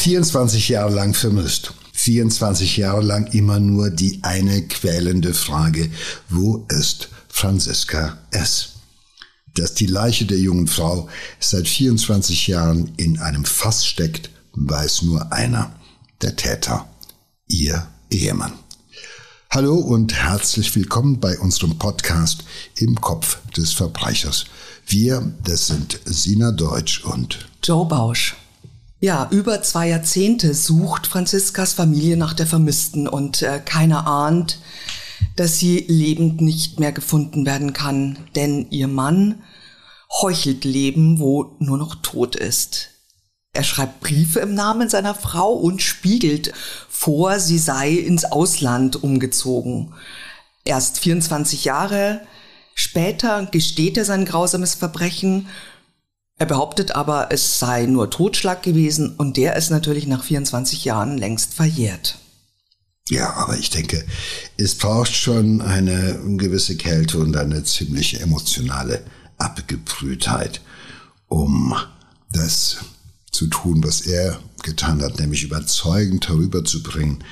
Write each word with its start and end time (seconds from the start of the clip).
24 0.00 0.70
Jahre 0.70 0.94
lang 0.94 1.12
vermisst. 1.12 1.74
24 1.92 2.78
Jahre 2.78 3.02
lang 3.02 3.26
immer 3.32 3.60
nur 3.60 3.90
die 3.90 4.20
eine 4.22 4.66
quälende 4.66 5.34
Frage, 5.34 5.90
wo 6.30 6.64
ist 6.70 7.10
Franziska 7.28 8.16
S.? 8.30 8.76
Dass 9.54 9.74
die 9.74 9.84
Leiche 9.84 10.24
der 10.24 10.38
jungen 10.38 10.68
Frau 10.68 11.10
seit 11.38 11.68
24 11.68 12.46
Jahren 12.46 12.94
in 12.96 13.18
einem 13.18 13.44
Fass 13.44 13.84
steckt, 13.84 14.30
weiß 14.54 15.02
nur 15.02 15.34
einer, 15.34 15.70
der 16.22 16.34
Täter, 16.34 16.88
ihr 17.46 17.86
Ehemann. 18.10 18.54
Hallo 19.50 19.74
und 19.74 20.14
herzlich 20.14 20.74
willkommen 20.74 21.20
bei 21.20 21.38
unserem 21.38 21.78
Podcast 21.78 22.44
Im 22.76 22.98
Kopf 23.02 23.36
des 23.54 23.74
Verbrechers. 23.74 24.46
Wir, 24.86 25.30
das 25.44 25.66
sind 25.66 26.00
Sina 26.06 26.52
Deutsch 26.52 27.04
und 27.04 27.50
Joe 27.62 27.84
Bausch. 27.84 28.39
Ja, 29.02 29.28
über 29.30 29.62
zwei 29.62 29.88
Jahrzehnte 29.88 30.52
sucht 30.52 31.06
Franziskas 31.06 31.72
Familie 31.72 32.18
nach 32.18 32.34
der 32.34 32.46
Vermissten 32.46 33.08
und 33.08 33.40
äh, 33.40 33.58
keiner 33.64 34.06
ahnt, 34.06 34.58
dass 35.36 35.56
sie 35.58 35.86
lebend 35.88 36.42
nicht 36.42 36.78
mehr 36.80 36.92
gefunden 36.92 37.46
werden 37.46 37.72
kann, 37.72 38.18
denn 38.36 38.66
ihr 38.68 38.88
Mann 38.88 39.42
heuchelt 40.20 40.64
Leben, 40.66 41.18
wo 41.18 41.56
nur 41.60 41.78
noch 41.78 41.94
tot 42.02 42.36
ist. 42.36 42.90
Er 43.54 43.64
schreibt 43.64 44.00
Briefe 44.00 44.40
im 44.40 44.54
Namen 44.54 44.90
seiner 44.90 45.14
Frau 45.14 45.54
und 45.54 45.80
spiegelt 45.80 46.52
vor, 46.90 47.40
sie 47.40 47.58
sei 47.58 47.92
ins 47.92 48.26
Ausland 48.26 49.02
umgezogen. 49.02 49.94
Erst 50.66 51.00
24 51.00 51.64
Jahre 51.64 52.20
später 52.74 53.46
gesteht 53.46 53.96
er 53.96 54.04
sein 54.04 54.26
grausames 54.26 54.74
Verbrechen 54.74 55.48
er 56.40 56.46
behauptet 56.46 56.96
aber, 56.96 57.28
es 57.30 57.58
sei 57.58 57.84
nur 57.84 58.08
Totschlag 58.08 58.62
gewesen 58.62 59.14
und 59.18 59.36
der 59.36 59.56
ist 59.56 59.68
natürlich 59.68 60.06
nach 60.06 60.24
24 60.24 60.86
Jahren 60.86 61.18
längst 61.18 61.52
verjährt. 61.52 62.16
Ja, 63.10 63.34
aber 63.34 63.58
ich 63.58 63.68
denke, 63.68 64.06
es 64.56 64.74
braucht 64.74 65.14
schon 65.14 65.60
eine 65.60 66.18
gewisse 66.38 66.78
Kälte 66.78 67.18
und 67.18 67.36
eine 67.36 67.62
ziemlich 67.64 68.22
emotionale 68.22 69.04
Abgebrühtheit, 69.36 70.62
um 71.28 71.76
das 72.32 72.78
zu 73.30 73.46
tun, 73.48 73.84
was 73.84 74.00
er 74.00 74.40
getan 74.62 75.02
hat, 75.02 75.18
nämlich 75.18 75.42
überzeugend 75.42 76.26
darüber 76.26 76.64
zu 76.64 76.82
bringen, 76.82 77.22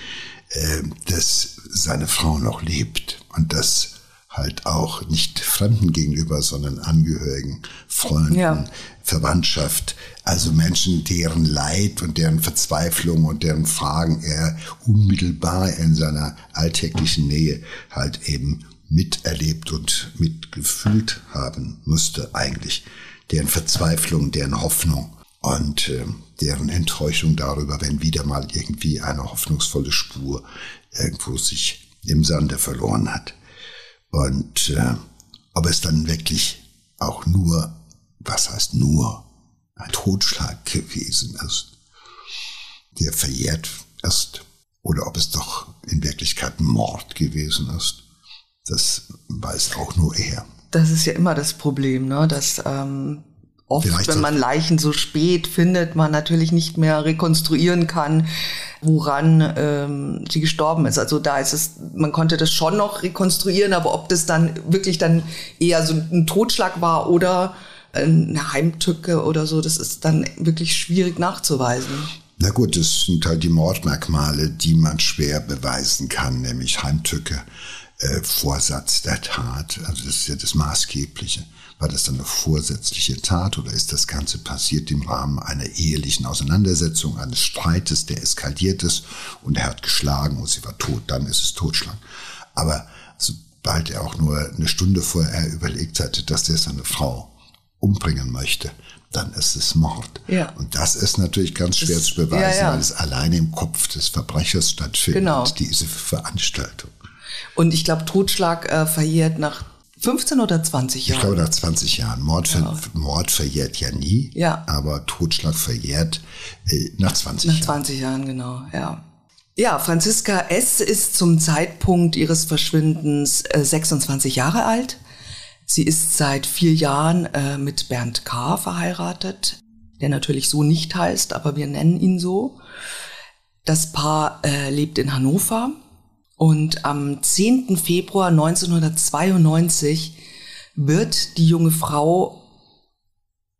äh, 0.50 0.82
dass 1.06 1.62
seine 1.70 2.08
Frau 2.08 2.38
noch 2.38 2.60
lebt 2.60 3.24
und 3.34 3.54
dass 3.54 3.97
halt 4.28 4.66
auch 4.66 5.08
nicht 5.08 5.40
Fremden 5.40 5.92
gegenüber, 5.92 6.42
sondern 6.42 6.78
Angehörigen, 6.78 7.62
Freunden, 7.86 8.34
ja. 8.34 8.64
Verwandtschaft, 9.02 9.96
also 10.22 10.52
Menschen, 10.52 11.04
deren 11.04 11.44
Leid 11.46 12.02
und 12.02 12.18
deren 12.18 12.40
Verzweiflung 12.40 13.24
und 13.24 13.42
deren 13.42 13.64
Fragen 13.64 14.22
er 14.22 14.58
unmittelbar 14.86 15.72
in 15.78 15.94
seiner 15.94 16.36
alltäglichen 16.52 17.26
Nähe 17.26 17.62
halt 17.90 18.28
eben 18.28 18.64
miterlebt 18.90 19.72
und 19.72 20.12
mitgefühlt 20.18 21.20
haben 21.32 21.80
musste 21.84 22.34
eigentlich. 22.34 22.84
Deren 23.30 23.48
Verzweiflung, 23.48 24.30
deren 24.30 24.60
Hoffnung 24.60 25.16
und 25.40 25.88
äh, 25.88 26.04
deren 26.40 26.68
Enttäuschung 26.68 27.36
darüber, 27.36 27.80
wenn 27.80 28.02
wieder 28.02 28.24
mal 28.24 28.46
irgendwie 28.52 29.00
eine 29.00 29.24
hoffnungsvolle 29.30 29.92
Spur 29.92 30.44
irgendwo 30.92 31.36
sich 31.36 31.88
im 32.06 32.24
Sande 32.24 32.58
verloren 32.58 33.12
hat. 33.12 33.34
Und 34.10 34.70
äh, 34.70 34.94
ob 35.54 35.66
es 35.66 35.80
dann 35.80 36.06
wirklich 36.06 36.62
auch 36.98 37.26
nur, 37.26 37.74
was 38.20 38.50
heißt 38.50 38.74
nur, 38.74 39.24
ein 39.74 39.92
Totschlag 39.92 40.64
gewesen 40.64 41.38
ist, 41.46 41.78
der 43.00 43.12
verjährt 43.12 43.68
ist, 44.02 44.42
oder 44.82 45.06
ob 45.06 45.16
es 45.16 45.30
doch 45.30 45.66
in 45.86 46.02
Wirklichkeit 46.02 46.60
Mord 46.60 47.14
gewesen 47.14 47.68
ist, 47.76 48.04
das 48.66 49.02
weiß 49.28 49.76
auch 49.76 49.96
nur 49.96 50.16
er. 50.16 50.46
Das 50.70 50.90
ist 50.90 51.06
ja 51.06 51.12
immer 51.12 51.34
das 51.34 51.54
Problem, 51.54 52.08
ne? 52.08 52.26
dass 52.28 52.62
ähm, 52.64 53.24
Oft, 53.70 53.86
Vielleicht 53.86 54.08
wenn 54.08 54.20
man 54.20 54.38
Leichen 54.38 54.78
so 54.78 54.92
spät 54.92 55.46
findet, 55.46 55.94
man 55.94 56.10
natürlich 56.10 56.52
nicht 56.52 56.78
mehr 56.78 57.04
rekonstruieren 57.04 57.86
kann, 57.86 58.26
woran 58.80 59.52
ähm, 59.56 60.24
sie 60.30 60.40
gestorben 60.40 60.86
ist. 60.86 60.98
Also 60.98 61.18
da 61.18 61.38
ist 61.38 61.52
es, 61.52 61.72
man 61.94 62.10
konnte 62.12 62.38
das 62.38 62.50
schon 62.50 62.78
noch 62.78 63.02
rekonstruieren, 63.02 63.74
aber 63.74 63.92
ob 63.92 64.08
das 64.08 64.24
dann 64.24 64.54
wirklich 64.68 64.96
dann 64.96 65.22
eher 65.58 65.84
so 65.84 65.94
ein 65.94 66.26
Totschlag 66.26 66.80
war 66.80 67.10
oder 67.10 67.54
eine 67.92 68.52
Heimtücke 68.52 69.22
oder 69.22 69.46
so, 69.46 69.60
das 69.60 69.76
ist 69.76 70.04
dann 70.04 70.24
wirklich 70.38 70.76
schwierig 70.76 71.18
nachzuweisen. 71.18 71.92
Na 72.38 72.50
gut, 72.50 72.76
das 72.76 73.02
sind 73.06 73.26
halt 73.26 73.42
die 73.42 73.48
Mordmerkmale, 73.48 74.50
die 74.50 74.74
man 74.74 75.00
schwer 75.00 75.40
beweisen 75.40 76.08
kann, 76.08 76.40
nämlich 76.40 76.82
Heimtücke, 76.82 77.42
äh, 77.98 78.20
Vorsatz 78.22 79.02
der 79.02 79.20
Tat. 79.20 79.80
Also 79.86 80.04
das 80.04 80.16
ist 80.16 80.28
ja 80.28 80.36
das 80.36 80.54
Maßgebliche. 80.54 81.44
War 81.78 81.88
das 81.88 82.04
dann 82.04 82.16
eine 82.16 82.24
vorsätzliche 82.24 83.20
Tat 83.22 83.56
oder 83.56 83.72
ist 83.72 83.92
das 83.92 84.08
Ganze 84.08 84.38
passiert 84.38 84.90
im 84.90 85.02
Rahmen 85.02 85.38
einer 85.38 85.66
ehelichen 85.66 86.26
Auseinandersetzung, 86.26 87.18
eines 87.18 87.40
Streites, 87.40 88.06
der 88.06 88.20
eskaliert 88.20 88.82
ist 88.82 89.04
und 89.42 89.56
er 89.56 89.66
hat 89.66 89.82
geschlagen 89.82 90.38
und 90.38 90.48
sie 90.48 90.64
war 90.64 90.76
tot, 90.78 91.02
dann 91.06 91.26
ist 91.26 91.42
es 91.42 91.54
Totschlag. 91.54 91.96
Aber 92.54 92.88
sobald 93.16 93.90
er 93.90 94.02
auch 94.02 94.16
nur 94.18 94.50
eine 94.56 94.66
Stunde 94.66 95.02
vorher 95.02 95.52
überlegt 95.52 96.00
hatte, 96.00 96.24
dass 96.24 96.48
er 96.48 96.58
seine 96.58 96.84
Frau 96.84 97.32
umbringen 97.78 98.32
möchte, 98.32 98.72
dann 99.12 99.32
ist 99.34 99.56
es 99.56 99.74
Mord. 99.74 100.20
Ja. 100.26 100.50
Und 100.56 100.74
das 100.74 100.96
ist 100.96 101.16
natürlich 101.18 101.54
ganz 101.54 101.78
schwer 101.78 101.96
das, 101.96 102.06
zu 102.06 102.16
beweisen, 102.16 102.58
ja, 102.58 102.66
ja. 102.66 102.72
weil 102.72 102.80
es 102.80 102.92
alleine 102.92 103.36
im 103.36 103.52
Kopf 103.52 103.88
des 103.88 104.08
Verbrechers 104.08 104.70
stattfindet, 104.70 105.22
genau. 105.22 105.44
diese 105.44 105.86
Veranstaltung. 105.86 106.90
Und 107.54 107.72
ich 107.72 107.84
glaube, 107.84 108.04
Totschlag 108.04 108.70
äh, 108.70 108.86
verjährt 108.86 109.38
nach 109.38 109.64
15 110.00 110.40
oder 110.40 110.62
20 110.62 111.08
Jahren? 111.08 111.18
Ich 111.18 111.20
glaube 111.20 111.36
nach 111.42 111.48
20 111.48 111.98
Jahren. 111.98 112.22
Mord, 112.22 112.48
ver 112.48 112.60
ja. 112.60 112.78
Mord 112.94 113.30
verjährt 113.30 113.78
ja 113.78 113.90
nie, 113.90 114.30
ja. 114.34 114.64
aber 114.66 115.04
Totschlag 115.06 115.54
verjährt 115.54 116.20
äh, 116.68 116.90
nach 116.98 117.12
20 117.12 117.48
nach 117.48 117.54
Jahren. 117.54 117.60
Nach 117.60 117.74
20 117.74 118.00
Jahren, 118.00 118.26
genau, 118.26 118.62
ja. 118.72 119.04
Ja, 119.56 119.80
Franziska 119.80 120.38
S. 120.50 120.80
ist 120.80 121.16
zum 121.16 121.40
Zeitpunkt 121.40 122.14
ihres 122.14 122.44
Verschwindens 122.44 123.42
äh, 123.42 123.64
26 123.64 124.36
Jahre 124.36 124.64
alt. 124.64 124.98
Sie 125.66 125.82
ist 125.82 126.16
seit 126.16 126.46
vier 126.46 126.72
Jahren 126.72 127.26
äh, 127.34 127.58
mit 127.58 127.88
Bernd 127.88 128.24
K. 128.24 128.56
verheiratet, 128.56 129.58
der 130.00 130.10
natürlich 130.10 130.48
so 130.48 130.62
nicht 130.62 130.94
heißt, 130.94 131.32
aber 131.32 131.56
wir 131.56 131.66
nennen 131.66 131.98
ihn 131.98 132.20
so. 132.20 132.60
Das 133.64 133.92
Paar 133.92 134.40
äh, 134.44 134.70
lebt 134.70 134.96
in 134.96 135.12
Hannover 135.12 135.72
und 136.38 136.84
am 136.84 137.20
10. 137.20 137.76
Februar 137.76 138.28
1992 138.28 140.16
wird 140.76 141.36
die 141.36 141.46
junge 141.48 141.72
Frau 141.72 142.40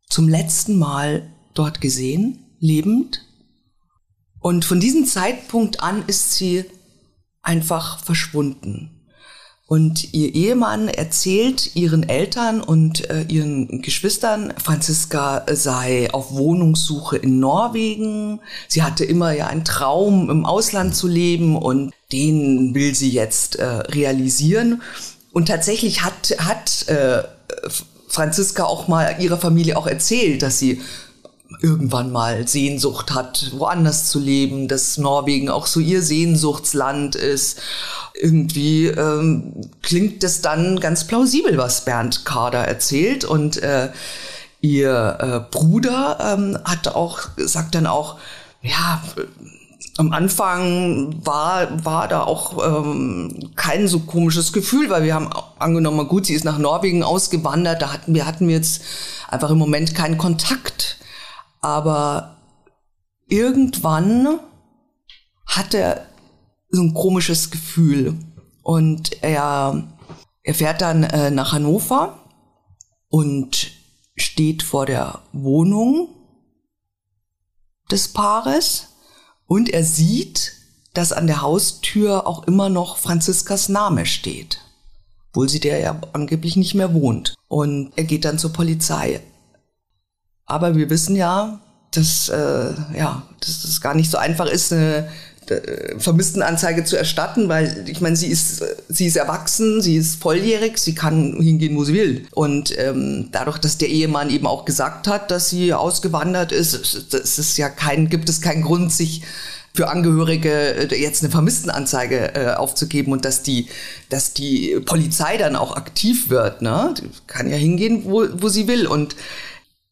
zum 0.08 0.28
letzten 0.28 0.78
Mal 0.78 1.28
dort 1.54 1.80
gesehen, 1.80 2.54
lebend. 2.60 3.24
Und 4.38 4.64
von 4.64 4.78
diesem 4.78 5.06
Zeitpunkt 5.06 5.82
an 5.82 6.04
ist 6.06 6.34
sie 6.34 6.64
einfach 7.42 7.98
verschwunden. 7.98 8.94
Und 9.66 10.14
ihr 10.14 10.34
Ehemann 10.34 10.86
erzählt 10.86 11.74
ihren 11.74 12.08
Eltern 12.08 12.60
und 12.62 13.10
äh, 13.10 13.22
ihren 13.22 13.82
Geschwistern, 13.82 14.54
Franziska 14.56 15.44
sei 15.52 16.14
auf 16.14 16.32
Wohnungssuche 16.32 17.16
in 17.16 17.40
Norwegen. 17.40 18.40
Sie 18.68 18.84
hatte 18.84 19.04
immer 19.04 19.32
ja 19.32 19.48
einen 19.48 19.64
Traum, 19.64 20.30
im 20.30 20.46
Ausland 20.46 20.94
zu 20.94 21.08
leben 21.08 21.56
und 21.56 21.92
den 22.12 22.74
will 22.74 22.94
sie 22.94 23.10
jetzt 23.10 23.56
äh, 23.56 23.64
realisieren. 23.64 24.82
Und 25.32 25.46
tatsächlich 25.46 26.02
hat, 26.02 26.34
hat 26.38 26.88
äh, 26.88 27.22
Franziska 28.08 28.64
auch 28.64 28.88
mal 28.88 29.16
ihrer 29.20 29.38
Familie 29.38 29.76
auch 29.76 29.86
erzählt, 29.86 30.42
dass 30.42 30.58
sie 30.58 30.80
irgendwann 31.60 32.12
mal 32.12 32.46
Sehnsucht 32.46 33.12
hat, 33.14 33.52
woanders 33.56 34.08
zu 34.08 34.20
leben, 34.20 34.68
dass 34.68 34.98
Norwegen 34.98 35.48
auch 35.48 35.66
so 35.66 35.80
ihr 35.80 36.02
Sehnsuchtsland 36.02 37.14
ist. 37.14 37.60
Irgendwie 38.14 38.86
ähm, 38.86 39.54
klingt 39.82 40.22
das 40.22 40.40
dann 40.40 40.78
ganz 40.80 41.06
plausibel, 41.06 41.56
was 41.58 41.84
Bernd 41.84 42.24
Kader 42.24 42.64
erzählt 42.64 43.24
und 43.24 43.62
äh, 43.62 43.90
ihr 44.60 45.18
äh, 45.20 45.50
Bruder 45.50 46.36
ähm, 46.36 46.58
hat 46.64 46.88
auch 46.88 47.20
sagt 47.36 47.74
dann 47.74 47.86
auch, 47.86 48.18
ja, 48.62 49.02
am 49.98 50.12
Anfang 50.12 51.26
war, 51.26 51.84
war 51.84 52.06
da 52.06 52.22
auch 52.22 52.64
ähm, 52.64 53.50
kein 53.56 53.88
so 53.88 53.98
komisches 53.98 54.52
Gefühl, 54.52 54.90
weil 54.90 55.02
wir 55.02 55.12
haben 55.12 55.28
angenommen, 55.58 56.06
gut, 56.06 56.26
sie 56.26 56.34
ist 56.34 56.44
nach 56.44 56.58
Norwegen 56.58 57.02
ausgewandert, 57.02 57.82
da 57.82 57.92
hatten 57.92 58.14
wir, 58.14 58.24
hatten 58.24 58.46
wir 58.46 58.54
jetzt 58.54 58.82
einfach 59.26 59.50
im 59.50 59.58
Moment 59.58 59.96
keinen 59.96 60.16
Kontakt. 60.16 60.98
Aber 61.60 62.36
irgendwann 63.26 64.38
hat 65.46 65.74
er 65.74 66.06
so 66.70 66.80
ein 66.80 66.94
komisches 66.94 67.50
Gefühl. 67.50 68.14
Und 68.62 69.20
er, 69.24 69.82
er 70.44 70.54
fährt 70.54 70.80
dann 70.80 71.02
äh, 71.02 71.32
nach 71.32 71.52
Hannover 71.52 72.22
und 73.08 73.72
steht 74.16 74.62
vor 74.62 74.86
der 74.86 75.22
Wohnung 75.32 76.10
des 77.90 78.12
Paares. 78.12 78.88
Und 79.48 79.70
er 79.70 79.82
sieht, 79.82 80.52
dass 80.92 81.12
an 81.12 81.26
der 81.26 81.42
Haustür 81.42 82.26
auch 82.26 82.46
immer 82.46 82.68
noch 82.68 82.98
Franziskas 82.98 83.68
Name 83.68 84.06
steht, 84.06 84.60
obwohl 85.30 85.48
sie 85.48 85.58
der 85.58 85.80
ja 85.80 86.00
angeblich 86.12 86.54
nicht 86.56 86.74
mehr 86.74 86.92
wohnt. 86.92 87.34
Und 87.48 87.92
er 87.96 88.04
geht 88.04 88.24
dann 88.24 88.38
zur 88.38 88.52
Polizei. 88.52 89.20
Aber 90.44 90.76
wir 90.76 90.90
wissen 90.90 91.16
ja, 91.16 91.60
dass, 91.92 92.28
äh, 92.28 92.74
ja, 92.94 93.22
dass 93.40 93.64
es 93.64 93.80
gar 93.80 93.94
nicht 93.94 94.10
so 94.10 94.18
einfach 94.18 94.46
ist, 94.46 94.72
eine 94.72 95.08
Vermisstenanzeige 95.98 96.84
zu 96.84 96.96
erstatten, 96.96 97.48
weil 97.48 97.84
ich 97.86 98.00
meine, 98.00 98.16
sie 98.16 98.28
ist, 98.28 98.62
sie 98.88 99.06
ist 99.06 99.16
erwachsen, 99.16 99.82
sie 99.82 99.96
ist 99.96 100.16
volljährig, 100.16 100.78
sie 100.78 100.94
kann 100.94 101.36
hingehen, 101.40 101.76
wo 101.76 101.84
sie 101.84 101.94
will. 101.94 102.26
Und 102.32 102.76
ähm, 102.78 103.28
dadurch, 103.32 103.58
dass 103.58 103.78
der 103.78 103.88
Ehemann 103.88 104.30
eben 104.30 104.46
auch 104.46 104.64
gesagt 104.64 105.08
hat, 105.08 105.30
dass 105.30 105.50
sie 105.50 105.72
ausgewandert 105.74 106.52
ist, 106.52 107.12
das 107.12 107.38
ist 107.38 107.58
ja 107.58 107.68
kein, 107.68 108.08
gibt 108.08 108.28
es 108.28 108.40
keinen 108.40 108.62
Grund, 108.62 108.92
sich 108.92 109.22
für 109.74 109.88
Angehörige 109.88 110.90
äh, 110.90 111.00
jetzt 111.00 111.22
eine 111.22 111.30
Vermisstenanzeige 111.30 112.34
äh, 112.34 112.54
aufzugeben 112.54 113.12
und 113.12 113.24
dass 113.24 113.42
die, 113.42 113.68
dass 114.08 114.34
die 114.34 114.80
Polizei 114.84 115.36
dann 115.36 115.54
auch 115.54 115.76
aktiv 115.76 116.30
wird. 116.30 116.62
Ne? 116.62 116.94
Die 116.98 117.08
kann 117.26 117.48
ja 117.48 117.56
hingehen, 117.56 118.02
wo, 118.04 118.26
wo 118.32 118.48
sie 118.48 118.66
will. 118.66 118.86
Und 118.86 119.14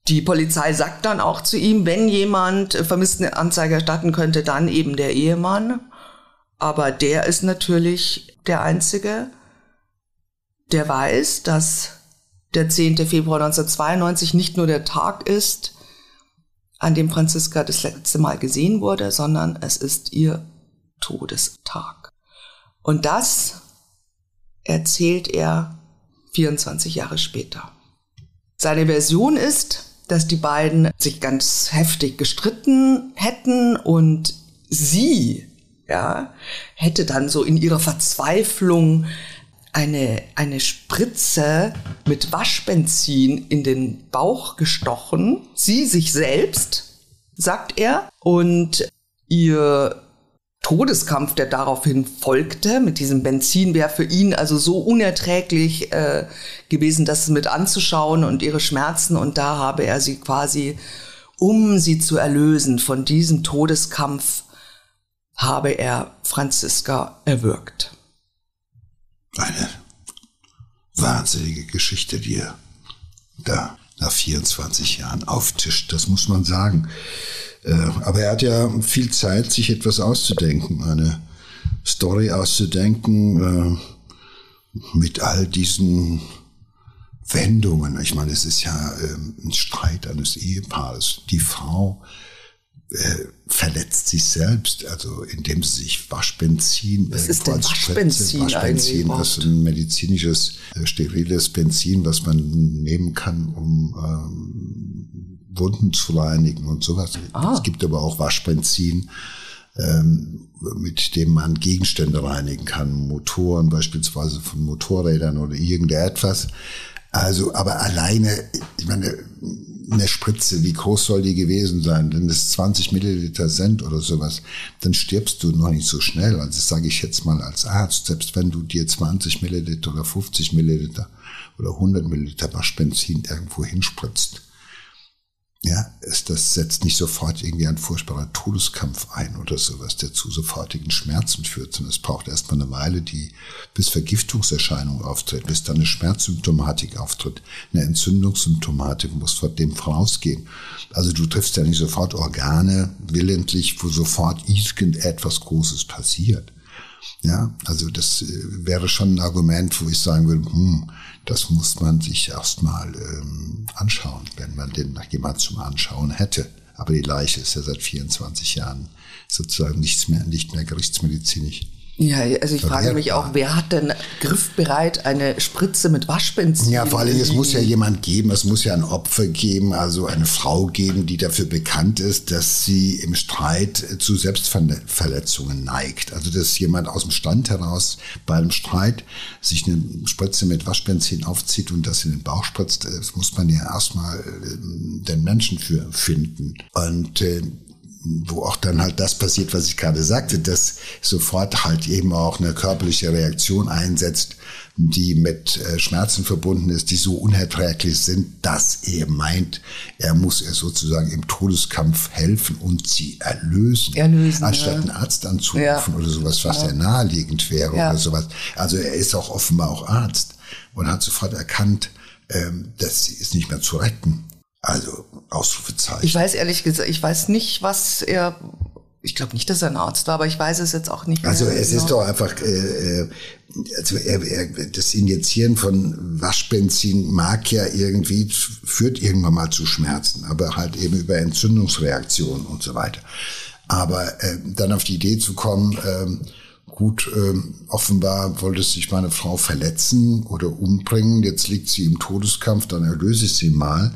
die 0.09 0.23
Polizei 0.23 0.73
sagt 0.73 1.05
dann 1.05 1.21
auch 1.21 1.41
zu 1.41 1.57
ihm, 1.57 1.85
wenn 1.85 2.09
jemand 2.09 2.75
vermisst 2.75 3.21
eine 3.21 3.37
Anzeige 3.37 3.75
erstatten 3.75 4.13
könnte, 4.13 4.43
dann 4.43 4.69
eben 4.69 4.97
der 4.97 5.15
Ehemann. 5.15 5.81
Aber 6.59 6.93
der 6.93 7.27
ist 7.27 7.43
natürlich 7.43 8.37
der 8.47 8.63
Einzige, 8.63 9.31
der 10.73 10.89
weiß, 10.89 11.43
dass 11.43 11.91
der 12.55 12.69
10. 12.69 12.97
Februar 12.99 13.41
1992 13.43 14.35
nicht 14.35 14.57
nur 14.57 14.67
der 14.67 14.85
Tag 14.85 15.29
ist, 15.29 15.75
an 16.79 16.95
dem 16.95 17.11
Franziska 17.11 17.65
das 17.65 17.83
letzte 17.83 18.19
Mal 18.19 18.39
gesehen 18.39 18.81
wurde, 18.81 19.11
sondern 19.11 19.59
es 19.63 19.77
ist 19.77 20.13
ihr 20.13 20.45
Todestag. 21.01 22.11
Und 22.83 23.05
das 23.05 23.63
erzählt 24.63 25.29
er 25.29 25.79
24 26.33 26.95
Jahre 26.95 27.19
später. 27.19 27.73
Seine 28.57 28.87
Version 28.87 29.37
ist, 29.37 29.86
dass 30.09 30.27
die 30.27 30.37
beiden 30.37 30.91
sich 30.99 31.21
ganz 31.21 31.73
heftig 31.73 32.19
gestritten 32.19 33.13
hätten 33.15 33.77
und 33.77 34.35
sie, 34.69 35.47
ja, 35.89 36.33
hätte 36.75 37.05
dann 37.05 37.29
so 37.29 37.43
in 37.43 37.57
ihrer 37.57 37.79
Verzweiflung 37.81 39.07
eine, 39.73 40.23
eine 40.35 40.61
Spritze 40.61 41.75
mit 42.07 42.33
Waschbenzin 42.33 43.47
in 43.49 43.63
den 43.63 44.09
Bauch 44.11 44.57
gestochen. 44.57 45.47
Sie 45.55 45.85
sich 45.85 46.13
selbst, 46.13 46.95
sagt 47.35 47.79
er, 47.79 48.09
und 48.21 48.89
ihr 49.29 50.03
Todeskampf, 50.67 51.37
der 51.37 51.47
daraufhin 51.47 52.05
folgte 52.05 52.81
mit 52.81 52.99
diesem 52.99 53.23
Benzin, 53.23 53.73
wäre 53.73 53.89
für 53.89 54.03
ihn 54.03 54.35
also 54.35 54.59
so 54.59 54.81
unerträglich 54.81 55.93
äh, 55.93 56.27
gewesen, 56.69 57.05
das 57.05 57.29
mit 57.29 57.47
anzuschauen 57.47 58.25
und 58.25 58.43
ihre 58.43 58.59
Schmerzen. 58.59 59.17
Und 59.17 59.39
da 59.39 59.59
habe 59.59 59.85
er 59.85 60.01
sie 60.01 60.17
quasi, 60.17 60.77
um 61.39 61.79
sie 61.79 62.01
zu 62.01 62.17
erlösen 62.17 62.81
von 62.81 63.05
diesem 63.05 63.45
Todeskampf, 63.45 64.43
habe 65.37 65.71
er 65.71 66.17
Franziska 66.25 67.21
erwürgt. 67.27 67.93
Eine 69.37 69.69
wahnsinnige 70.97 71.67
Geschichte, 71.67 72.19
die 72.19 72.39
er 72.39 72.59
da 73.39 73.79
nach 74.01 74.11
24 74.11 74.99
Jahren 74.99 75.29
auftischt, 75.29 75.93
das 75.93 76.09
muss 76.09 76.27
man 76.27 76.43
sagen. 76.43 76.89
Äh, 77.67 77.73
aber 78.03 78.21
er 78.21 78.31
hat 78.33 78.43
ja 78.43 78.71
viel 78.81 79.11
Zeit, 79.11 79.51
sich 79.53 79.71
etwas 79.71 79.99
auszudenken, 79.99 80.85
eine 80.85 81.21
Story 81.85 82.31
auszudenken 82.31 83.81
äh, 84.73 84.79
mit 84.95 85.21
all 85.21 85.47
diesen 85.49 86.21
Wendungen. 87.29 88.01
Ich 88.01 88.15
meine, 88.15 88.31
es 88.31 88.45
ist 88.45 88.63
ja 88.63 88.93
ähm, 89.03 89.35
ein 89.45 89.53
Streit 89.53 90.07
eines 90.07 90.37
Ehepaares. 90.37 91.23
Die 91.31 91.41
Frau 91.41 92.03
äh, 92.91 93.25
verletzt 93.49 94.09
sich 94.09 94.23
selbst, 94.23 94.87
also 94.87 95.25
indem 95.25 95.65
sie 95.65 95.83
sich 95.83 96.09
Waschbenzin, 96.09 97.11
was 97.11 97.29
ist 97.29 97.49
denn 97.49 97.65
Waschbenzin, 97.65 98.41
Waschbenzin, 98.43 99.09
das 99.09 99.39
ist 99.39 99.45
ein 99.45 99.65
medizinisches 99.65 100.59
steriles 100.85 101.49
Benzin, 101.49 102.05
was 102.05 102.25
man 102.25 102.37
nehmen 102.37 103.13
kann, 103.13 103.49
um 103.49 103.97
ähm, 103.99 105.16
Wunden 105.59 105.93
zu 105.93 106.19
reinigen 106.19 106.67
und 106.67 106.85
sowas. 106.85 107.13
Ah. 107.33 107.55
Es 107.55 107.63
gibt 107.63 107.85
aber 107.85 108.01
auch 108.01 108.19
Waschbenzin, 108.19 109.11
ähm, 109.77 110.49
mit 110.77 111.17
dem 111.17 111.31
man 111.31 111.55
Gegenstände 111.55 112.23
reinigen 112.23 112.65
kann, 112.65 113.09
Motoren 113.09 113.69
beispielsweise 113.69 114.41
von 114.41 114.63
Motorrädern 114.63 115.37
oder 115.39 115.55
irgendetwas. 115.55 116.49
Also, 117.13 117.55
aber 117.55 117.81
alleine, 117.81 118.45
ich 118.79 118.87
meine, 118.87 119.17
eine 119.91 120.09
Spritze, 120.09 120.63
wie 120.63 120.73
groß 120.73 121.05
soll 121.05 121.23
die 121.23 121.35
gewesen 121.35 121.83
sein? 121.83 122.13
Wenn 122.13 122.29
es 122.29 122.51
20 122.51 122.93
Milliliter 122.93 123.49
sind 123.49 123.83
oder 123.83 124.01
sowas, 124.01 124.43
dann 124.81 124.95
stirbst 124.95 125.43
du 125.43 125.53
noch 125.53 125.71
nicht 125.71 125.87
so 125.87 126.01
schnell. 126.01 126.35
Also 126.41 126.59
das 126.59 126.69
sage 126.69 126.89
ich 126.89 127.03
jetzt 127.03 127.25
mal 127.25 127.41
als 127.41 127.65
Arzt, 127.67 128.07
selbst 128.07 128.35
wenn 128.35 128.51
du 128.51 128.63
dir 128.63 128.87
20 128.87 129.43
Milliliter 129.43 129.93
oder 129.93 130.05
50 130.05 130.53
Milliliter 130.55 131.09
oder 131.59 131.71
100 131.71 132.07
Milliliter 132.07 132.53
Waschbenzin 132.53 133.23
irgendwo 133.29 133.65
hinspritzt, 133.65 134.43
ja, 135.67 135.91
ist, 136.01 136.31
das 136.31 136.55
setzt 136.55 136.85
nicht 136.85 136.97
sofort 136.97 137.43
irgendwie 137.43 137.67
ein 137.67 137.77
furchtbarer 137.77 138.33
Todeskampf 138.33 139.09
ein 139.13 139.35
oder 139.37 139.59
sowas, 139.59 139.97
der 139.97 140.13
zu 140.13 140.31
sofortigen 140.31 140.93
Schmerzen 140.93 141.45
führt, 141.45 141.73
sondern 141.73 141.91
es 141.91 141.99
braucht 141.99 142.29
erstmal 142.29 142.63
eine 142.63 142.71
Weile, 142.71 143.03
die 143.03 143.33
bis 143.75 143.89
Vergiftungserscheinung 143.89 145.03
auftritt, 145.03 145.45
bis 145.49 145.65
dann 145.65 145.77
eine 145.77 145.87
Schmerzsymptomatik 145.87 146.99
auftritt, 146.99 147.43
eine 147.73 147.83
Entzündungssymptomatik 147.83 149.13
muss 149.17 149.33
vor 149.33 149.49
dem 149.49 149.75
vorausgehen. 149.75 150.47
Also 150.93 151.13
du 151.13 151.27
triffst 151.27 151.57
ja 151.57 151.65
nicht 151.65 151.79
sofort 151.79 152.15
Organe 152.15 152.95
willentlich, 153.09 153.83
wo 153.83 153.89
sofort 153.89 154.49
irgendetwas 154.49 155.41
Großes 155.41 155.85
passiert. 155.87 156.53
Ja, 157.23 157.53
also 157.65 157.91
das 157.91 158.23
äh, 158.23 158.67
wäre 158.67 158.89
schon 158.89 159.15
ein 159.15 159.21
Argument, 159.21 159.81
wo 159.83 159.89
ich 159.89 159.99
sagen 159.99 160.29
würde, 160.29 160.45
hm, 160.49 160.91
das 161.27 161.51
muss 161.51 161.81
man 161.81 162.01
sich 162.01 162.29
erstmal 162.29 162.95
ähm, 162.95 163.67
anschauen, 163.75 164.25
wenn 164.37 164.55
man 164.55 164.71
den 164.71 164.93
nach 164.93 165.11
jemand 165.13 165.41
zum 165.41 165.59
Anschauen 165.59 166.11
hätte. 166.11 166.49
Aber 166.75 166.93
die 166.93 167.03
Leiche 167.03 167.41
ist 167.41 167.55
ja 167.55 167.63
seit 167.63 167.83
24 167.83 168.55
Jahren 168.57 168.89
sozusagen 169.29 169.81
nichts 169.81 170.09
mehr, 170.09 170.25
nicht 170.25 170.55
mehr 170.55 170.65
gerichtsmedizinisch 170.65 171.67
ja, 171.99 172.19
also 172.43 172.55
ich 172.55 172.63
frage 172.63 172.93
mich 172.93 173.13
auch, 173.13 173.31
wer 173.33 173.57
hat 173.57 173.73
denn 173.73 173.93
griffbereit 174.21 175.07
eine 175.07 175.41
Spritze 175.41 175.89
mit 175.89 176.09
Waschbenzin? 176.09 176.71
Ja, 176.71 176.85
vor 176.85 177.01
allem, 177.01 177.19
es 177.19 177.33
muss 177.33 177.55
ja 177.55 177.61
jemand 177.61 178.03
geben, 178.03 178.31
es 178.31 178.45
muss 178.45 178.65
ja 178.65 178.75
ein 178.75 178.85
Opfer 178.85 179.27
geben, 179.29 179.73
also 179.73 180.07
eine 180.07 180.27
Frau 180.27 180.67
geben, 180.67 181.07
die 181.07 181.17
dafür 181.17 181.47
bekannt 181.47 181.99
ist, 181.99 182.31
dass 182.31 182.65
sie 182.65 182.97
im 182.97 183.15
Streit 183.15 183.83
zu 183.99 184.15
Selbstverletzungen 184.15 185.65
neigt. 185.65 186.13
Also, 186.13 186.31
dass 186.31 186.59
jemand 186.59 186.87
aus 186.87 187.03
dem 187.03 187.13
Stand 187.13 187.49
heraus 187.49 187.97
bei 188.27 188.37
einem 188.37 188.51
Streit 188.51 189.03
sich 189.41 189.67
eine 189.67 189.83
Spritze 190.05 190.45
mit 190.45 190.67
Waschbenzin 190.67 191.25
aufzieht 191.25 191.71
und 191.71 191.87
das 191.87 192.05
in 192.05 192.11
den 192.11 192.23
Bauch 192.23 192.45
spritzt, 192.45 192.85
das 192.85 193.17
muss 193.17 193.35
man 193.39 193.49
ja 193.49 193.63
erstmal 193.73 194.19
äh, 194.19 194.23
den 195.09 195.25
Menschen 195.25 195.59
für 195.59 195.87
finden. 195.93 196.55
Und 196.75 197.23
äh, 197.23 197.41
wo 198.27 198.43
auch 198.43 198.57
dann 198.57 198.81
halt 198.81 199.01
das 199.01 199.17
passiert, 199.17 199.53
was 199.55 199.67
ich 199.67 199.77
gerade 199.77 200.03
sagte, 200.03 200.39
dass 200.39 200.77
sofort 201.01 201.65
halt 201.65 201.89
eben 201.89 202.13
auch 202.13 202.41
eine 202.41 202.55
körperliche 202.55 203.13
Reaktion 203.13 203.69
einsetzt, 203.69 204.37
die 204.77 205.15
mit 205.15 205.59
äh, 205.59 205.79
Schmerzen 205.79 206.25
verbunden 206.25 206.69
ist, 206.71 206.91
die 206.91 206.97
so 206.97 207.15
unerträglich 207.15 207.99
sind, 207.99 208.35
dass 208.43 208.81
er 208.83 209.09
meint, 209.09 209.63
er 209.99 210.15
muss 210.15 210.43
ihr 210.43 210.53
sozusagen 210.53 211.11
im 211.11 211.27
Todeskampf 211.27 212.11
helfen 212.11 212.57
und 212.57 212.87
sie 212.87 213.19
erlösen, 213.21 213.95
erlösen 213.95 214.45
anstatt 214.45 214.75
ja. 214.75 214.81
einen 214.81 214.91
Arzt 214.91 215.25
anzurufen 215.25 215.65
ja. 215.65 215.97
oder 215.97 216.09
sowas, 216.09 216.45
was 216.45 216.63
ja. 216.63 216.69
ja 216.69 216.73
naheliegend 216.75 217.51
wäre 217.51 217.73
oder 217.73 217.97
sowas. 217.97 218.29
Also 218.55 218.77
er 218.77 218.93
ist 218.93 219.15
auch 219.15 219.31
offenbar 219.31 219.71
auch 219.71 219.89
Arzt 219.89 220.35
und 220.75 220.87
hat 220.87 221.03
sofort 221.03 221.33
erkannt, 221.33 221.91
ähm, 222.29 222.73
dass 222.79 223.05
sie 223.05 223.15
ist 223.15 223.35
nicht 223.35 223.51
mehr 223.51 223.61
zu 223.61 223.79
retten. 223.79 224.26
Also 224.67 225.05
Ausrufezeichen. 225.31 226.05
Ich 226.05 226.15
weiß 226.15 226.35
ehrlich 226.35 226.65
gesagt, 226.65 226.89
ich 226.89 227.01
weiß 227.01 227.29
nicht, 227.29 227.63
was 227.63 228.03
er. 228.03 228.37
Ich 229.01 229.15
glaube 229.15 229.35
nicht, 229.35 229.49
dass 229.49 229.63
er 229.63 229.69
ein 229.69 229.77
Arzt 229.77 230.09
war, 230.09 230.15
aber 230.15 230.27
ich 230.27 230.37
weiß 230.37 230.59
es 230.59 230.73
jetzt 230.73 230.91
auch 230.91 231.07
nicht. 231.07 231.25
Also 231.25 231.45
es 231.45 231.71
genau. 231.71 231.83
ist 231.83 231.91
doch 231.93 232.01
einfach, 232.01 232.35
äh, 232.43 233.03
äh, 233.03 233.09
also 233.77 233.97
er, 233.97 234.21
er, 234.21 234.67
das 234.67 234.95
Injizieren 234.95 235.57
von 235.57 236.21
Waschbenzin 236.21 237.13
mag 237.13 237.53
ja 237.53 237.65
irgendwie, 237.67 238.29
führt 238.29 239.01
irgendwann 239.01 239.35
mal 239.35 239.51
zu 239.51 239.67
Schmerzen, 239.67 240.25
aber 240.25 240.57
halt 240.57 240.75
eben 240.75 240.99
über 240.99 241.17
Entzündungsreaktionen 241.19 242.47
und 242.47 242.65
so 242.65 242.75
weiter. 242.75 243.01
Aber 243.69 244.21
äh, 244.25 244.39
dann 244.45 244.73
auf 244.73 244.83
die 244.83 244.97
Idee 244.97 245.19
zu 245.19 245.35
kommen, 245.35 245.79
äh, 245.79 246.73
gut, 246.73 247.09
äh, 247.15 247.35
offenbar 247.69 248.43
wollte 248.43 248.65
sich 248.65 248.91
meine 248.91 249.13
Frau 249.13 249.37
verletzen 249.37 250.25
oder 250.25 250.49
umbringen, 250.49 251.23
jetzt 251.23 251.47
liegt 251.47 251.69
sie 251.69 251.85
im 251.85 252.01
Todeskampf, 252.01 252.67
dann 252.67 252.83
erlöse 252.83 253.27
ich 253.27 253.37
sie 253.37 253.51
mal. 253.51 253.93